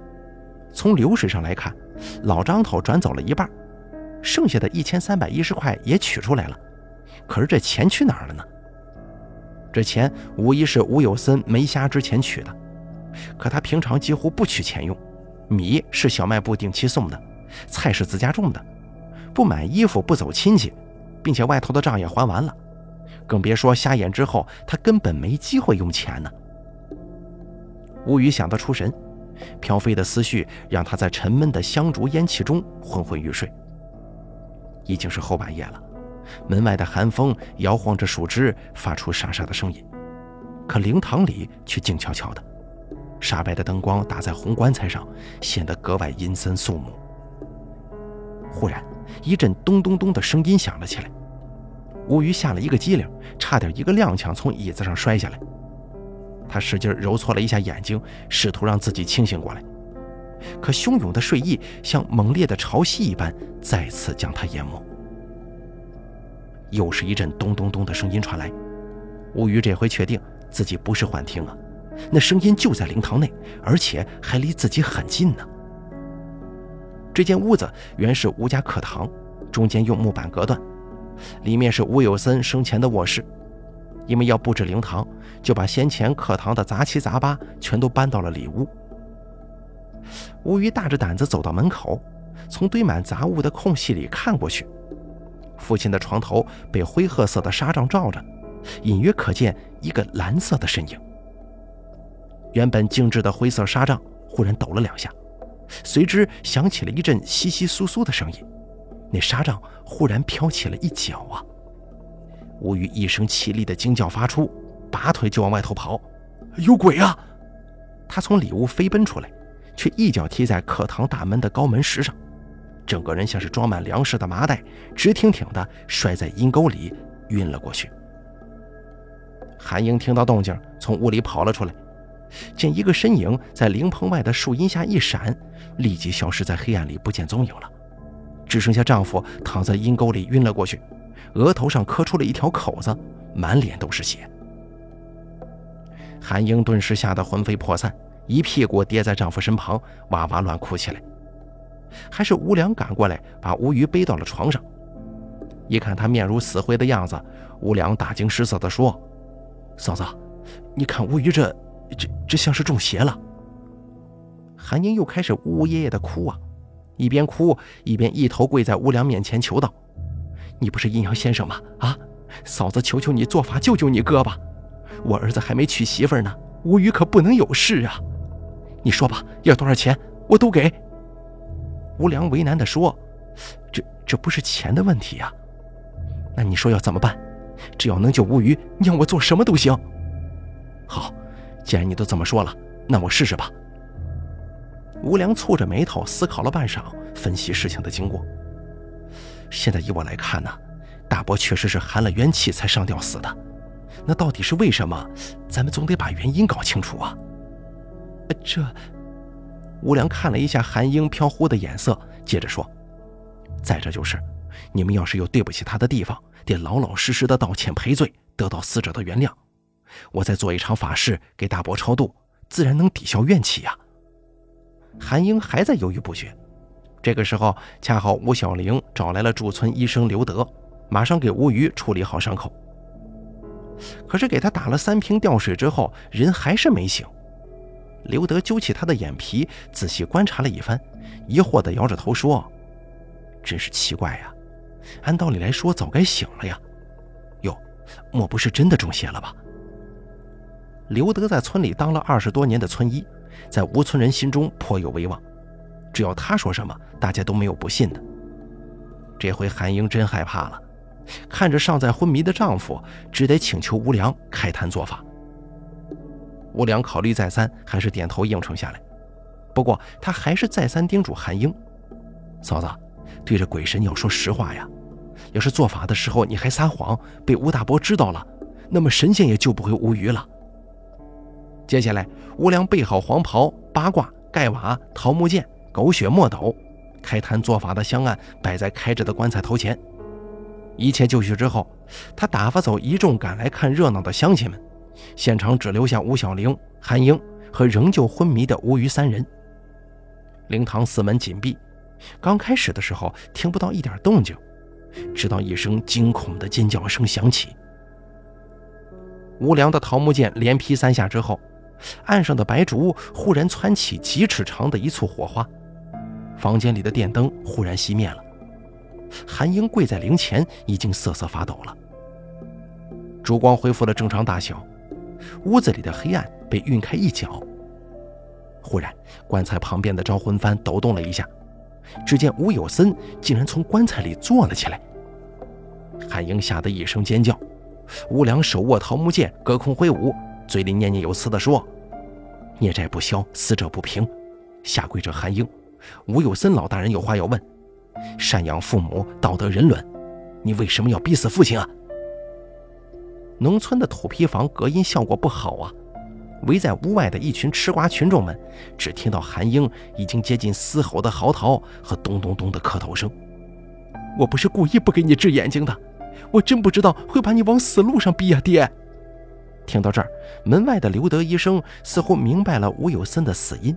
[0.72, 1.72] 从流水上来看，
[2.24, 3.48] 老张头转走了一半，
[4.22, 6.60] 剩下的一千三百一十块也取出来了，
[7.28, 8.44] 可是这钱去哪儿了呢？
[9.72, 12.56] 这钱无疑是吴有森没瞎之前取的，
[13.38, 14.98] 可他平常几乎不取钱用，
[15.48, 17.22] 米是小卖部定期送的，
[17.68, 18.60] 菜是自家种的，
[19.36, 20.74] 不买衣服不走亲戚，
[21.22, 22.56] 并且外头的账也还完了。
[23.28, 26.32] 更别说瞎眼之后，他根本没机会用钱呢。
[28.06, 28.94] 吴宇想得出神，
[29.60, 33.52] 飘飞的思绪让他在沉闷的香烛烟气中昏昏欲睡。
[34.86, 35.82] 已经是后半夜了，
[36.48, 39.86] 门外的寒风摇晃着树枝，发出沙沙的声音，
[40.68, 42.44] 可灵堂里却静悄悄的，
[43.22, 45.08] 煞白的灯光打在红棺材上，
[45.40, 46.92] 显得格外阴森肃穆。
[48.52, 48.84] 忽然，
[49.24, 51.10] 一阵咚咚咚的声音响了起来。
[52.08, 55.40] 吴瑜吓了一个激灵，差点一个踉跄从椅子上摔下来。
[56.50, 59.64] 他使劲揉搓了一下眼睛，试图让自己清醒过来，
[60.62, 64.84] 可汹涌的睡意像猛烈的潮汐一般，再次将他淹没。
[66.70, 68.52] 又是一阵咚咚咚的声音传来，
[69.34, 70.20] 吴瑜这回确定
[70.52, 71.56] 自己不是幻听啊，
[72.12, 73.32] 那声音就在灵堂内，
[73.64, 75.48] 而且还离自己很近呢。
[77.14, 79.10] 这间屋子原是吴家客堂，
[79.52, 80.60] 中间用木板隔断。
[81.44, 83.24] 里面是吴有森生前的卧室，
[84.08, 85.08] 因为要布置灵堂，
[85.42, 88.68] 就把先前课堂的杂七杂八全都搬到了里屋。
[90.44, 92.02] 吴瑜大着胆子走到门口，
[92.50, 94.68] 从堆满杂物的空隙里看过去，
[95.58, 98.24] 父亲的床头被灰褐色的纱帐罩着，
[98.82, 101.00] 隐约可见一个蓝色的身影。
[102.52, 105.10] 原本静止的灰色纱帐忽然抖了两下，
[105.84, 108.46] 随之响起了一阵窸窸窣窣的声音。
[109.14, 111.38] 那纱帐忽然飘起了一角啊！
[112.60, 114.52] 吴宇一声凄厉的惊叫发出，
[114.92, 116.02] 拔腿就往外头跑。
[116.56, 117.16] 有鬼啊！
[118.10, 119.32] 他从里屋飞奔出来，
[119.76, 122.16] 却一脚踢在课堂大门的高门石上，
[122.88, 124.64] 整个人像是装满粮食的麻袋，
[124.96, 126.92] 直挺挺的摔在阴沟里，
[127.30, 127.92] 晕了过去。
[129.60, 131.74] 韩英听到动静，从屋里跑了出来，
[132.58, 135.38] 见一个身影在灵棚外的树荫下一闪，
[135.78, 137.70] 立即消失在黑暗里，不见踪影了。
[138.54, 140.80] 只剩下丈夫躺在阴沟里晕了过去，
[141.34, 142.96] 额头上磕出了一条口子，
[143.34, 144.30] 满脸都是血。
[146.22, 147.92] 韩英顿时吓得魂飞魄散，
[148.28, 151.02] 一屁股跌在丈夫身旁，哇哇乱哭起来。
[152.12, 154.64] 还是吴良赶过来，把吴瑜背到了床上。
[155.68, 157.20] 一看他面如死灰的样子，
[157.60, 159.02] 吴良大惊失色地说
[159.78, 160.06] ：“嫂子，
[160.76, 161.52] 你看吴瑜这
[161.98, 163.18] 这这像是中邪了。”
[164.56, 166.38] 韩英又开始呜呜咽咽地哭啊。
[166.96, 169.74] 一边哭一边一头跪在吴良面前求道
[170.60, 171.60] ：“你不是阴阳先生吗？
[171.80, 171.98] 啊，
[172.46, 174.38] 嫂子，求求你做法救救你哥吧！
[175.04, 178.00] 我儿子还没娶媳妇呢，吴宇可不能有事啊！
[178.84, 180.72] 你说吧，要多少钱我都给。”
[182.00, 182.98] 吴良为难地说
[183.72, 185.32] ：“这这不是钱的问题呀，
[186.36, 187.18] 那你说要怎么办？
[187.78, 189.76] 只要能救吴宇，你让我做什么都行。”
[190.88, 191.14] 好，
[191.64, 192.54] 既然你都这么说了，
[192.88, 193.50] 那我试试吧。
[195.04, 196.82] 吴良蹙着眉头思考了半晌，
[197.14, 198.26] 分析事情的经过。
[199.52, 200.50] 现在以我来看呢，
[201.10, 203.38] 大伯确实是含了元气才上吊死的。
[204.06, 205.10] 那到底是为什么？
[205.48, 207.16] 咱们总得把原因搞清楚啊。
[208.44, 208.66] 这，
[209.82, 212.68] 吴良看了一下韩英飘忽的眼色，接着说
[213.62, 214.18] ：“再者就是，
[214.72, 219.30] 你们要是有对不起他的地方，得老老实实的道歉赔罪，得到死者的原谅。
[220.12, 222.16] 我再做一场法事给大伯超度，
[222.50, 223.78] 自然能抵消怨气呀。”
[225.00, 226.36] 韩英还在犹豫不决。
[227.02, 230.48] 这个时候，恰好吴小玲找来了驻村医生刘德，
[230.90, 232.52] 马上给吴瑜处理好伤口。
[234.08, 237.06] 可是给他打了三瓶吊水之后，人还是没醒。
[238.06, 240.80] 刘德揪起他的眼皮，仔细观察了一番，
[241.28, 242.50] 疑惑地摇着头说
[243.44, 244.34] ：“真是奇怪呀，
[245.04, 246.58] 按道理来说早该醒了呀。
[247.42, 247.58] 哟，
[248.12, 249.34] 莫不是真的中邪了吧？”
[250.90, 253.06] 刘德在村里当了二十多年的村医，
[253.50, 255.22] 在吴村人心中颇有威望。
[255.94, 258.02] 只要他说什么，大家都没有不信的。
[259.20, 260.60] 这回韩英真害怕了，
[261.30, 265.04] 看着尚在昏迷的丈夫，只得请求吴良开坛做法。
[266.54, 268.82] 吴良考虑再三，还是点头应承下来。
[269.54, 271.54] 不过他还是再三叮嘱韩英
[272.42, 272.68] ：“嫂子，
[273.24, 274.68] 对着鬼神要说实话呀！
[275.32, 278.26] 要是做法的时候你还撒谎，被吴大伯知道了，
[278.70, 280.28] 那么神仙也救不回吴余了。”
[281.74, 282.08] 接下来，
[282.38, 285.44] 吴良备好黄袍、八卦、盖瓦、桃木剑。
[285.72, 286.56] 狗血墨斗，
[287.02, 289.76] 开坛做法的香案摆在开着的棺材头前。
[290.78, 291.68] 一切就绪之后，
[292.16, 294.62] 他打发走一众赶来看热闹的乡亲们，
[295.16, 297.20] 现场只留下吴小玲、韩英
[297.52, 299.26] 和仍旧昏迷的吴余三人。
[300.50, 301.58] 灵堂四门紧闭，
[302.22, 304.38] 刚开始的时候听不到一点动静，
[305.16, 307.50] 直到一声惊恐的尖叫声响起。
[309.40, 311.40] 吴良的桃木剑连劈三下之后，
[312.06, 315.48] 岸上的白烛忽然窜起几尺长的一簇火花。
[316.38, 318.18] 房间里的电灯忽然熄灭了，
[319.28, 321.78] 韩英跪在灵前，已经瑟瑟发抖了。
[323.24, 324.62] 烛光恢复了正常大小，
[325.46, 327.42] 屋子里的黑暗被晕开一角。
[328.62, 328.94] 忽然，
[329.28, 331.28] 棺材旁边的招魂幡抖动了一下，
[332.06, 334.82] 只见吴有森竟然从棺材里坐了起来。
[336.10, 337.40] 韩英吓得一声尖叫，
[338.10, 340.14] 吴良手握桃木剑，隔空挥舞，
[340.48, 341.66] 嘴里念念有词地说
[342.60, 344.08] ：“孽债不消，死者不平。”
[344.64, 345.48] 下跪者韩英。
[346.06, 347.42] 吴有森老大人有话要问：
[348.18, 349.86] 赡养父母，道德人伦，
[350.42, 351.68] 你为什么要逼死父亲啊？
[353.38, 355.72] 农村的土坯房隔音效果不好啊，
[356.44, 358.40] 围在屋外的一群吃瓜群众们，
[358.78, 363.12] 只听到韩英已经接近嘶吼的嚎啕和咚咚咚的磕头声。
[364.18, 365.76] 我不是故意不给你治眼睛的，
[366.32, 368.72] 我真不知道会把你往死路上逼啊，爹！
[369.66, 370.10] 听到这儿，
[370.44, 373.76] 门外的刘德医生似乎明白了吴有森的死因。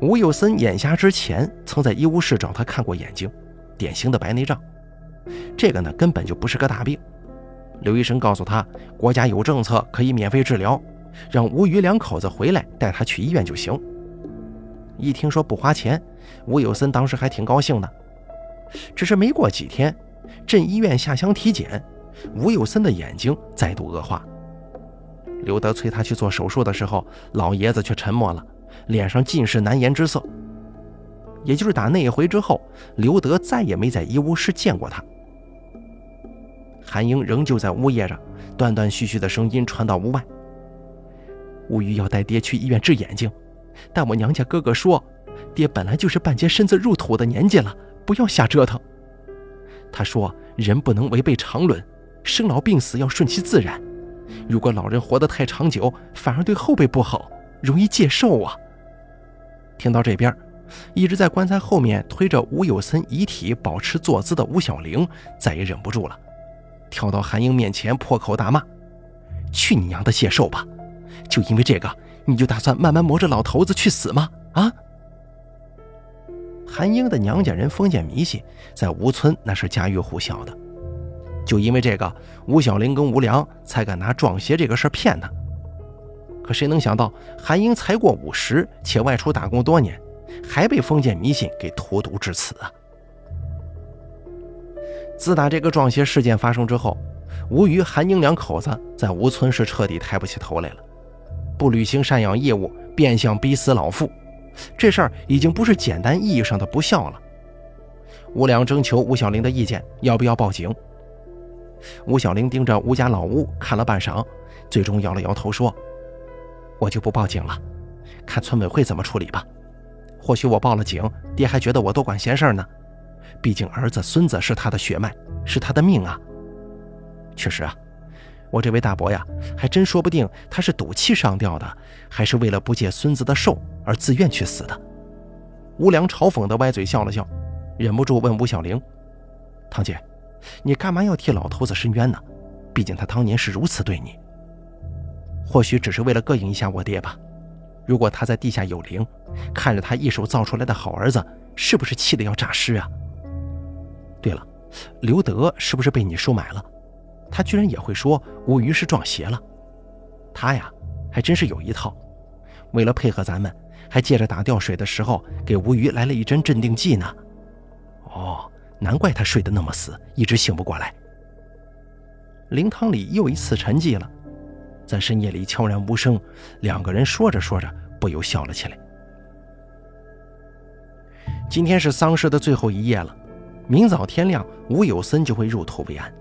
[0.00, 3.30] 吴有森眼瞎之前曾在医务室找他看过眼睛，
[3.78, 4.60] 典型的白内障。
[5.56, 6.98] 这个呢根本就不是个大病。
[7.80, 10.80] 刘医生告诉他，国家有政策可以免费治疗，
[11.30, 13.78] 让吴余两口子回来带他去医院就行。
[14.98, 16.00] 一听说不花钱，
[16.46, 17.90] 吴有森当时还挺高兴的。
[18.94, 19.94] 只是没过几天，
[20.46, 21.82] 镇医院下乡体检，
[22.34, 24.24] 吴有森的眼睛再度恶化。
[25.42, 28.44] 刘德催他去做手术的时候，老爷子却沉默了。
[28.88, 30.22] 脸上尽是难言之色。
[31.44, 32.60] 也就是打那一回之后，
[32.96, 35.02] 刘德再也没在医务室见过他。
[36.84, 38.18] 韩英仍旧在呜咽着，
[38.56, 40.24] 断断续续的声音传到屋外
[41.68, 43.30] ：“吴玉要带爹去医院治眼睛，
[43.92, 45.02] 但我娘家哥哥说，
[45.54, 47.74] 爹本来就是半截身子入土的年纪了，
[48.04, 48.80] 不要瞎折腾。
[49.92, 51.82] 他说，人不能违背常伦，
[52.26, 53.80] 生老病死要顺其自然。
[54.48, 57.30] 如果老人活得太长久，反而对后辈不好，
[57.62, 58.54] 容易借寿啊。”
[59.78, 60.34] 听到这边，
[60.94, 65.06] 一直在棺材后面推着吴有森遗体保持坐姿的吴小玲
[65.38, 66.18] 再也忍不住了，
[66.90, 68.62] 跳到韩英面前破口大骂
[69.52, 70.66] ：“去你娘的谢寿吧！
[71.28, 71.88] 就因为这个，
[72.24, 74.28] 你就打算慢慢磨着老头子去死吗？
[74.52, 74.72] 啊！”
[76.66, 78.42] 韩英的娘家人封建迷信，
[78.74, 80.56] 在吴村那是家喻户晓的。
[81.46, 82.14] 就因为这个，
[82.46, 85.30] 吴小玲跟吴良才敢拿撞邪这个事儿骗他。
[86.42, 89.98] 可谁能想到，韩英才过五十，且外出打工多年，
[90.46, 92.70] 还被封建迷信给荼毒至此啊！
[95.16, 96.96] 自打这个撞邪事件发生之后，
[97.48, 100.76] 吴余、韩英两口子在吴村是彻底抬不起头来了。
[101.58, 104.10] 不履行赡养义务，变相逼死老父，
[104.76, 107.20] 这事儿已经不是简单意义上的不孝了。
[108.34, 110.72] 吴良征求吴小玲的意见，要不要报警？
[112.06, 114.24] 吴小玲盯着吴家老屋看了半晌，
[114.70, 115.74] 最终摇了摇头说。
[116.78, 117.58] 我就不报警了，
[118.26, 119.44] 看村委会怎么处理吧。
[120.20, 122.64] 或许我报了警，爹还觉得我多管闲事呢。
[123.40, 125.14] 毕竟儿子、孙子是他的血脉，
[125.44, 126.18] 是他的命啊。
[127.34, 127.74] 确实啊，
[128.50, 129.24] 我这位大伯呀，
[129.56, 134.80] 还真说不定他是赌气上吊的，还是为了不借孙子的寿而自愿去死的。
[135.78, 137.26] 吴良嘲讽地歪嘴笑了笑，
[137.78, 138.80] 忍不住问吴小玲
[139.70, 139.98] ：“堂姐，
[140.62, 142.18] 你干嘛要替老头子伸冤呢？
[142.74, 144.18] 毕竟他当年是如此对你。
[145.46, 147.16] 或许只是为了膈应一下我爹吧。
[147.86, 149.06] 如果他在地下有灵，
[149.54, 151.24] 看着他一手造出来的好儿子，
[151.54, 152.88] 是不是气得要诈尸啊？
[154.20, 154.46] 对了，
[155.00, 156.64] 刘德是不是被你收买了？
[157.30, 159.40] 他居然也会说吴瑜是撞邪了。
[160.34, 160.70] 他呀，
[161.10, 161.96] 还真是有一套。
[162.72, 163.54] 为了配合咱们。”
[163.88, 167.06] 还借着打吊水的时候给吴瑜来了一针镇定剂呢。
[168.12, 170.92] 哦，难怪他睡得那么死，一直醒不过来。
[172.50, 174.10] 灵堂里又一次沉寂了，
[174.86, 176.20] 在深夜里悄然无声，
[176.60, 177.68] 两个人说着说着
[178.00, 178.78] 不由笑了起来。
[181.48, 183.16] 今天是丧事的最后一夜了，
[183.66, 186.12] 明早天亮，吴有森就会入土为安。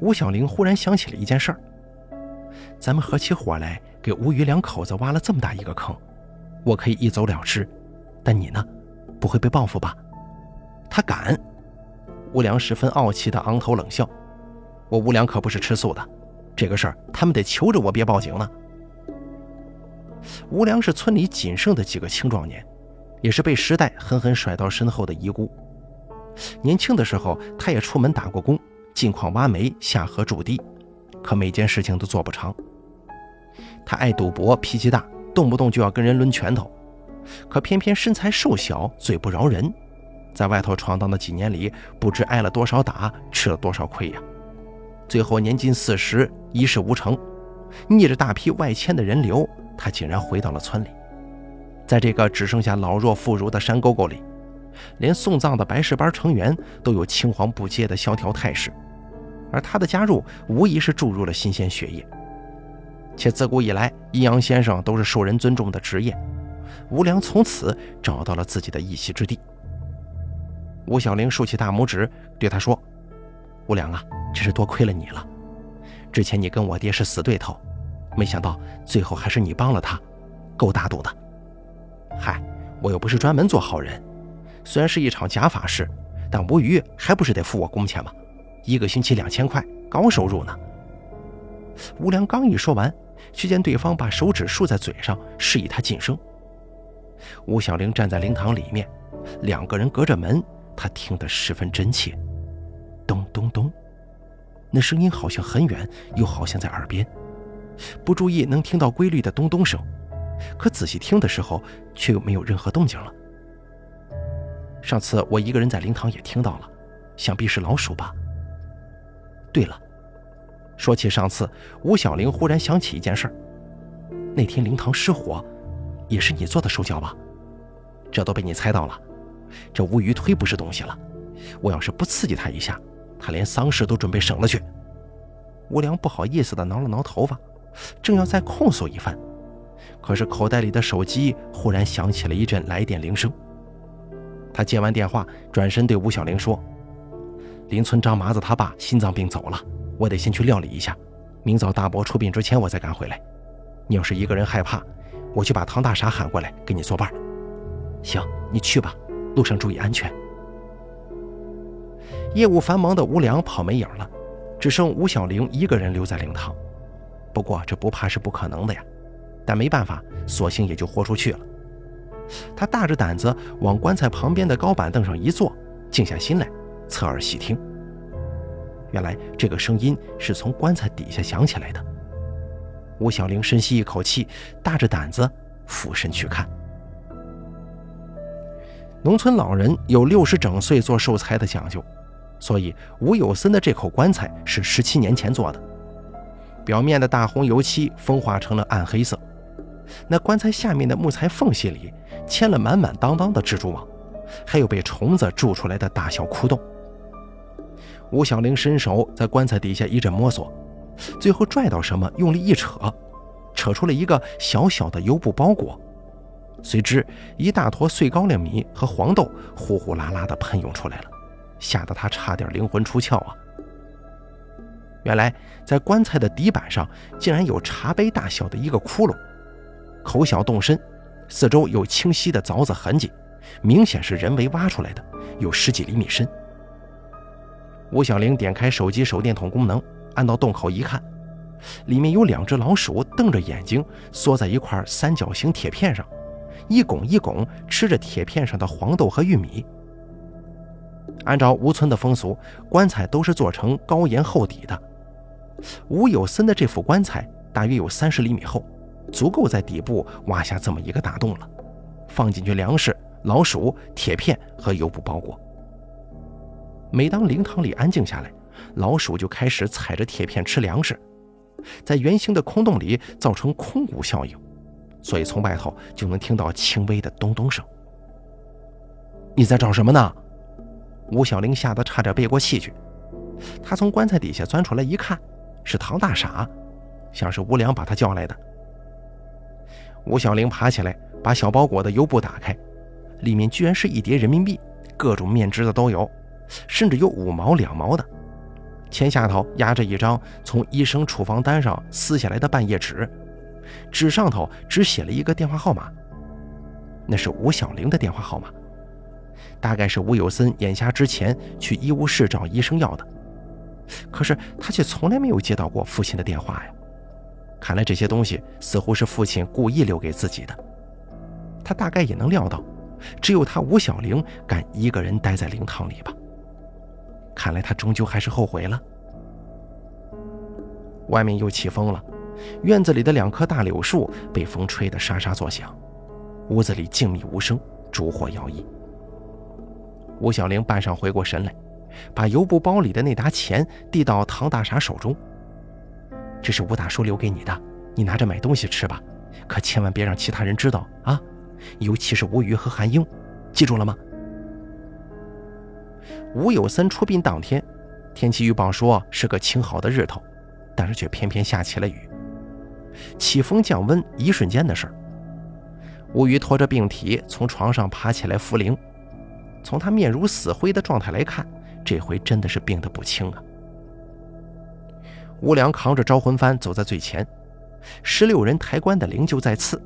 [0.00, 1.60] 吴小玲忽然想起了一件事儿：
[2.78, 5.96] 咱们合起伙来给吴瑜两口子挖了这么大一个坑。
[6.64, 7.68] 我可以一走了之，
[8.22, 8.64] 但你呢？
[9.20, 9.96] 不会被报复吧？
[10.88, 11.38] 他敢！
[12.32, 14.08] 吴良十分傲气地昂头冷笑
[14.88, 16.08] ：“我吴良可不是吃素的，
[16.54, 18.50] 这个事儿他们得求着我别报警呢。”
[20.50, 22.64] 吴良是村里仅剩的几个青壮年，
[23.20, 25.50] 也是被时代狠狠甩到身后的遗孤。
[26.62, 28.58] 年轻的时候，他也出门打过工，
[28.94, 30.60] 进矿挖煤、下河筑堤，
[31.22, 32.54] 可每件事情都做不长。
[33.84, 35.04] 他爱赌博，脾气大。
[35.32, 36.68] 动不动就要跟人抡拳头，
[37.48, 39.72] 可偏偏身材瘦小，嘴不饶人，
[40.34, 44.18] 在外头闯荡的几年里，不知挨了多少打，吃了多少亏呀！
[45.08, 47.18] 最后年近四十，一事无成，
[47.88, 50.88] 逆着大批外迁的人流，他竟然回到了村里。
[51.86, 54.22] 在这个只剩下老弱妇孺的山沟沟里，
[54.98, 58.72] 连送葬的白事班成员都有青黄不接的萧条态势，
[59.50, 62.06] 而他的加入无疑是注入了新鲜血液。
[63.16, 66.16] 且自古以来，阴阳先生都是受人尊重的职业。
[66.88, 69.38] 吴良从此找到了自己的一席之地。
[70.90, 72.76] 吴小玲竖起大拇指，对他说
[73.68, 74.02] ：“吴良啊，
[74.34, 75.24] 真是多亏了你了。
[76.10, 77.56] 之前你跟我爹是死对头，
[78.16, 79.96] 没想到最后还是你帮了他，
[80.56, 81.16] 够大度的。
[82.18, 82.42] 嗨，
[82.82, 84.02] 我又不是专门做好人，
[84.64, 85.88] 虽然是一场假法事，
[86.28, 88.12] 但吴瑜还不是得付我工钱吗？
[88.64, 90.52] 一个星期两千块，高收入呢。”
[92.00, 92.92] 吴良刚一说完。
[93.32, 96.18] 却见对方把手指竖在嘴上，示意他噤声。
[97.46, 98.88] 吴小玲站在灵堂里面，
[99.42, 100.42] 两个人隔着门，
[100.76, 102.16] 他听得十分真切。
[103.06, 103.72] 咚咚咚，
[104.70, 107.06] 那声音好像很远，又好像在耳边。
[108.04, 109.80] 不注意能听到规律的咚咚声，
[110.58, 111.62] 可仔细听的时候，
[111.94, 113.12] 却又没有任何动静了。
[114.82, 116.70] 上次我一个人在灵堂也听到了，
[117.16, 118.14] 想必是老鼠吧。
[119.52, 119.78] 对了。
[120.76, 121.48] 说起上次，
[121.82, 123.30] 吴小玲忽然想起一件事。
[124.34, 125.44] 那天灵堂失火，
[126.08, 127.14] 也是你做的手脚吧？
[128.10, 128.98] 这都被你猜到了。
[129.72, 130.98] 这吴瑜忒不是东西了。
[131.60, 132.78] 我要是不刺激他一下，
[133.18, 134.62] 他连丧事都准备省了去。
[135.70, 137.38] 吴良不好意思地挠了挠头发，
[138.02, 139.16] 正要再控诉一番，
[140.02, 143.32] 可是口袋里的手机忽然响起了一阵来电铃声。
[144.52, 146.62] 他接完电话，转身对吴小玲说
[147.70, 149.60] ：“邻村张麻子他爸心脏病走了。”
[149.96, 150.96] 我得先去料理一下，
[151.42, 153.20] 明早大伯出殡之前我再赶回来。
[153.86, 154.82] 你要是一个人害怕，
[155.34, 157.12] 我去把唐大傻喊过来给你作伴。
[158.02, 158.94] 行，你去吧，
[159.34, 160.12] 路上注意安全。
[162.34, 164.08] 业务繁忙的吴良跑没影了，
[164.58, 166.54] 只剩吴小玲一个人留在灵堂。
[167.32, 168.82] 不过这不怕是不可能的呀，
[169.44, 171.38] 但没办法，索性也就豁出去了。
[172.54, 175.52] 他大着胆子往棺材旁边的高板凳上一坐，
[175.90, 176.48] 静下心来，
[176.88, 177.58] 侧耳细听。
[178.92, 181.84] 原来这个声音是从棺材底下响起来的。
[182.98, 184.28] 吴小玲深吸一口气，
[184.62, 185.28] 大着胆子
[185.66, 186.48] 俯身去看。
[189.02, 191.82] 农村老人有六十整岁做寿材的讲究，
[192.38, 195.60] 所以吴有森的这口棺材是十七年前做的。
[196.66, 199.18] 表面的大红油漆风化成了暗黑色，
[200.06, 201.92] 那棺材下面的木材缝隙里
[202.28, 203.86] 嵌了满满当当的蜘蛛网，
[204.46, 206.60] 还有被虫子蛀出来的大小窟窿。
[208.12, 210.52] 吴小玲伸手在棺材底下一阵摸索，
[211.18, 212.78] 最后拽到什么，用力一扯，
[213.54, 215.80] 扯出了一个小小的油布包裹，
[216.62, 217.06] 随之
[217.36, 221.04] 一大坨碎高粱米和黄豆呼呼啦啦地喷涌出来了，
[221.58, 223.34] 吓得他差点灵魂出窍啊！
[225.04, 225.34] 原来
[225.64, 226.86] 在棺材的底板上
[227.18, 229.16] 竟然有茶杯大小的一个窟窿，
[230.04, 230.78] 口小洞深，
[231.28, 233.10] 四周有清晰的凿子痕迹，
[233.62, 235.02] 明显是人为挖出来的，
[235.38, 236.28] 有十几厘米深。
[237.90, 239.82] 吴小玲点开手机手电筒功能，
[240.14, 241.02] 按到洞口一看，
[241.86, 246.06] 里面有两只老鼠瞪着眼睛缩在一块三角形铁片上，
[246.70, 249.66] 一拱一拱吃着铁片上的黄豆和玉米。
[251.24, 254.82] 按照吴村的风俗，棺材都是做成高檐厚底的。
[255.88, 258.64] 吴有森的这副棺材大约有三十厘米厚，
[259.12, 261.50] 足够在底部挖下这么一个大洞了，
[262.08, 265.38] 放进去粮食、老鼠、铁片和油布包裹。
[266.92, 268.32] 每当灵堂里安静下来，
[268.76, 270.98] 老鼠就开始踩着铁片吃粮食，
[271.84, 274.38] 在圆形的空洞里造成空鼓效应，
[275.02, 277.64] 所以从外头就能听到轻微的咚咚声。
[279.34, 280.12] 你在找什么呢？
[281.12, 282.72] 吴小玲吓得差点背过气去。
[283.62, 285.18] 他从棺材底下钻出来一看，
[285.64, 286.48] 是唐大傻，
[287.12, 288.36] 像是吴良把他叫来的。
[290.04, 292.56] 吴小玲爬起来，把小包裹的油布打开，
[293.20, 294.60] 里面居然是一叠人民币，
[294.96, 296.08] 各种面值的都有。
[296.66, 298.04] 甚至有五毛、两毛的，
[298.90, 303.08] 钱下头压着一张从医生处方单上撕下来的半页纸，
[303.90, 305.90] 纸上头只写了一个电话号码，
[307.06, 308.48] 那是吴小玲的电话号码，
[309.60, 313.06] 大概是吴有森眼瞎之前去医务室找医生要的，
[314.10, 316.72] 可是他却从来没有接到过父亲的电话呀，
[317.60, 320.64] 看来这些东西似乎是父亲故意留给自己的，
[321.64, 322.62] 他大概也能料到，
[323.20, 326.12] 只有他吴小玲敢一个人待在灵堂里吧。
[327.34, 328.80] 看来他终究还是后悔了。
[331.08, 332.04] 外面又起风了，
[332.62, 335.76] 院子里的两棵大柳树被风吹得沙沙作响，
[336.48, 337.58] 屋子里静谧无声，
[337.90, 338.64] 烛火摇曳。
[340.20, 341.54] 吴小玲半晌回过神来，
[342.14, 345.16] 把油布包里的那沓钱递到唐大傻手中
[346.42, 347.62] ：“这是吴大叔留给你的，
[347.94, 349.00] 你拿着买东西吃吧，
[349.46, 351.18] 可千万别让其他人知道啊，
[351.78, 353.06] 尤其是吴瑜和韩英，
[353.52, 353.96] 记住了吗？”
[356.34, 357.62] 吴有森出殡当天，
[358.14, 360.22] 天气预报说是个晴好的日头，
[360.76, 362.09] 但是却偏偏下起了雨。
[363.18, 364.94] 起风降温，一瞬间的事儿。
[366.12, 368.76] 吴瑜拖着病体从床上爬起来扶灵，
[369.62, 371.46] 从他面如死灰的状态来看，
[371.84, 373.42] 这回真的是病得不轻啊。
[375.40, 377.26] 吴良扛着招魂幡走在最前，
[378.02, 379.80] 十六人抬棺的灵柩在次，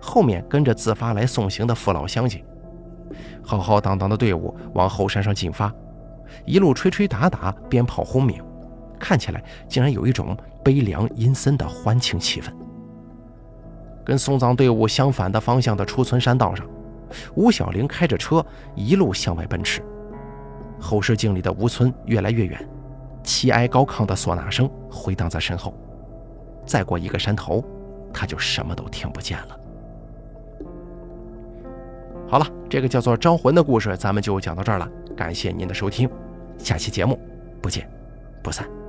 [0.00, 2.44] 后面跟着自发来送行的父老乡亲。
[3.44, 5.72] 浩浩荡荡的队伍往后山上进发，
[6.44, 8.42] 一路吹吹打打，鞭炮轰鸣，
[8.98, 12.50] 看起来竟然有一种悲凉阴森的欢庆气氛。
[14.04, 16.66] 跟送葬队伍相反的方向的出村山道上，
[17.34, 18.44] 吴小玲开着车
[18.74, 19.80] 一路向外奔驰，
[20.80, 22.68] 后视镜里的吴村越来越远，
[23.22, 25.72] 凄哀高亢的唢呐声回荡在身后，
[26.66, 27.64] 再过一个山头，
[28.12, 29.58] 他就什么都听不见了。
[32.28, 34.88] 好了，这个叫做招魂的故事，咱们就讲到这儿了。
[35.16, 36.10] 感谢您的收听，
[36.58, 37.18] 下期节目
[37.60, 37.88] 不见
[38.42, 38.81] 不散。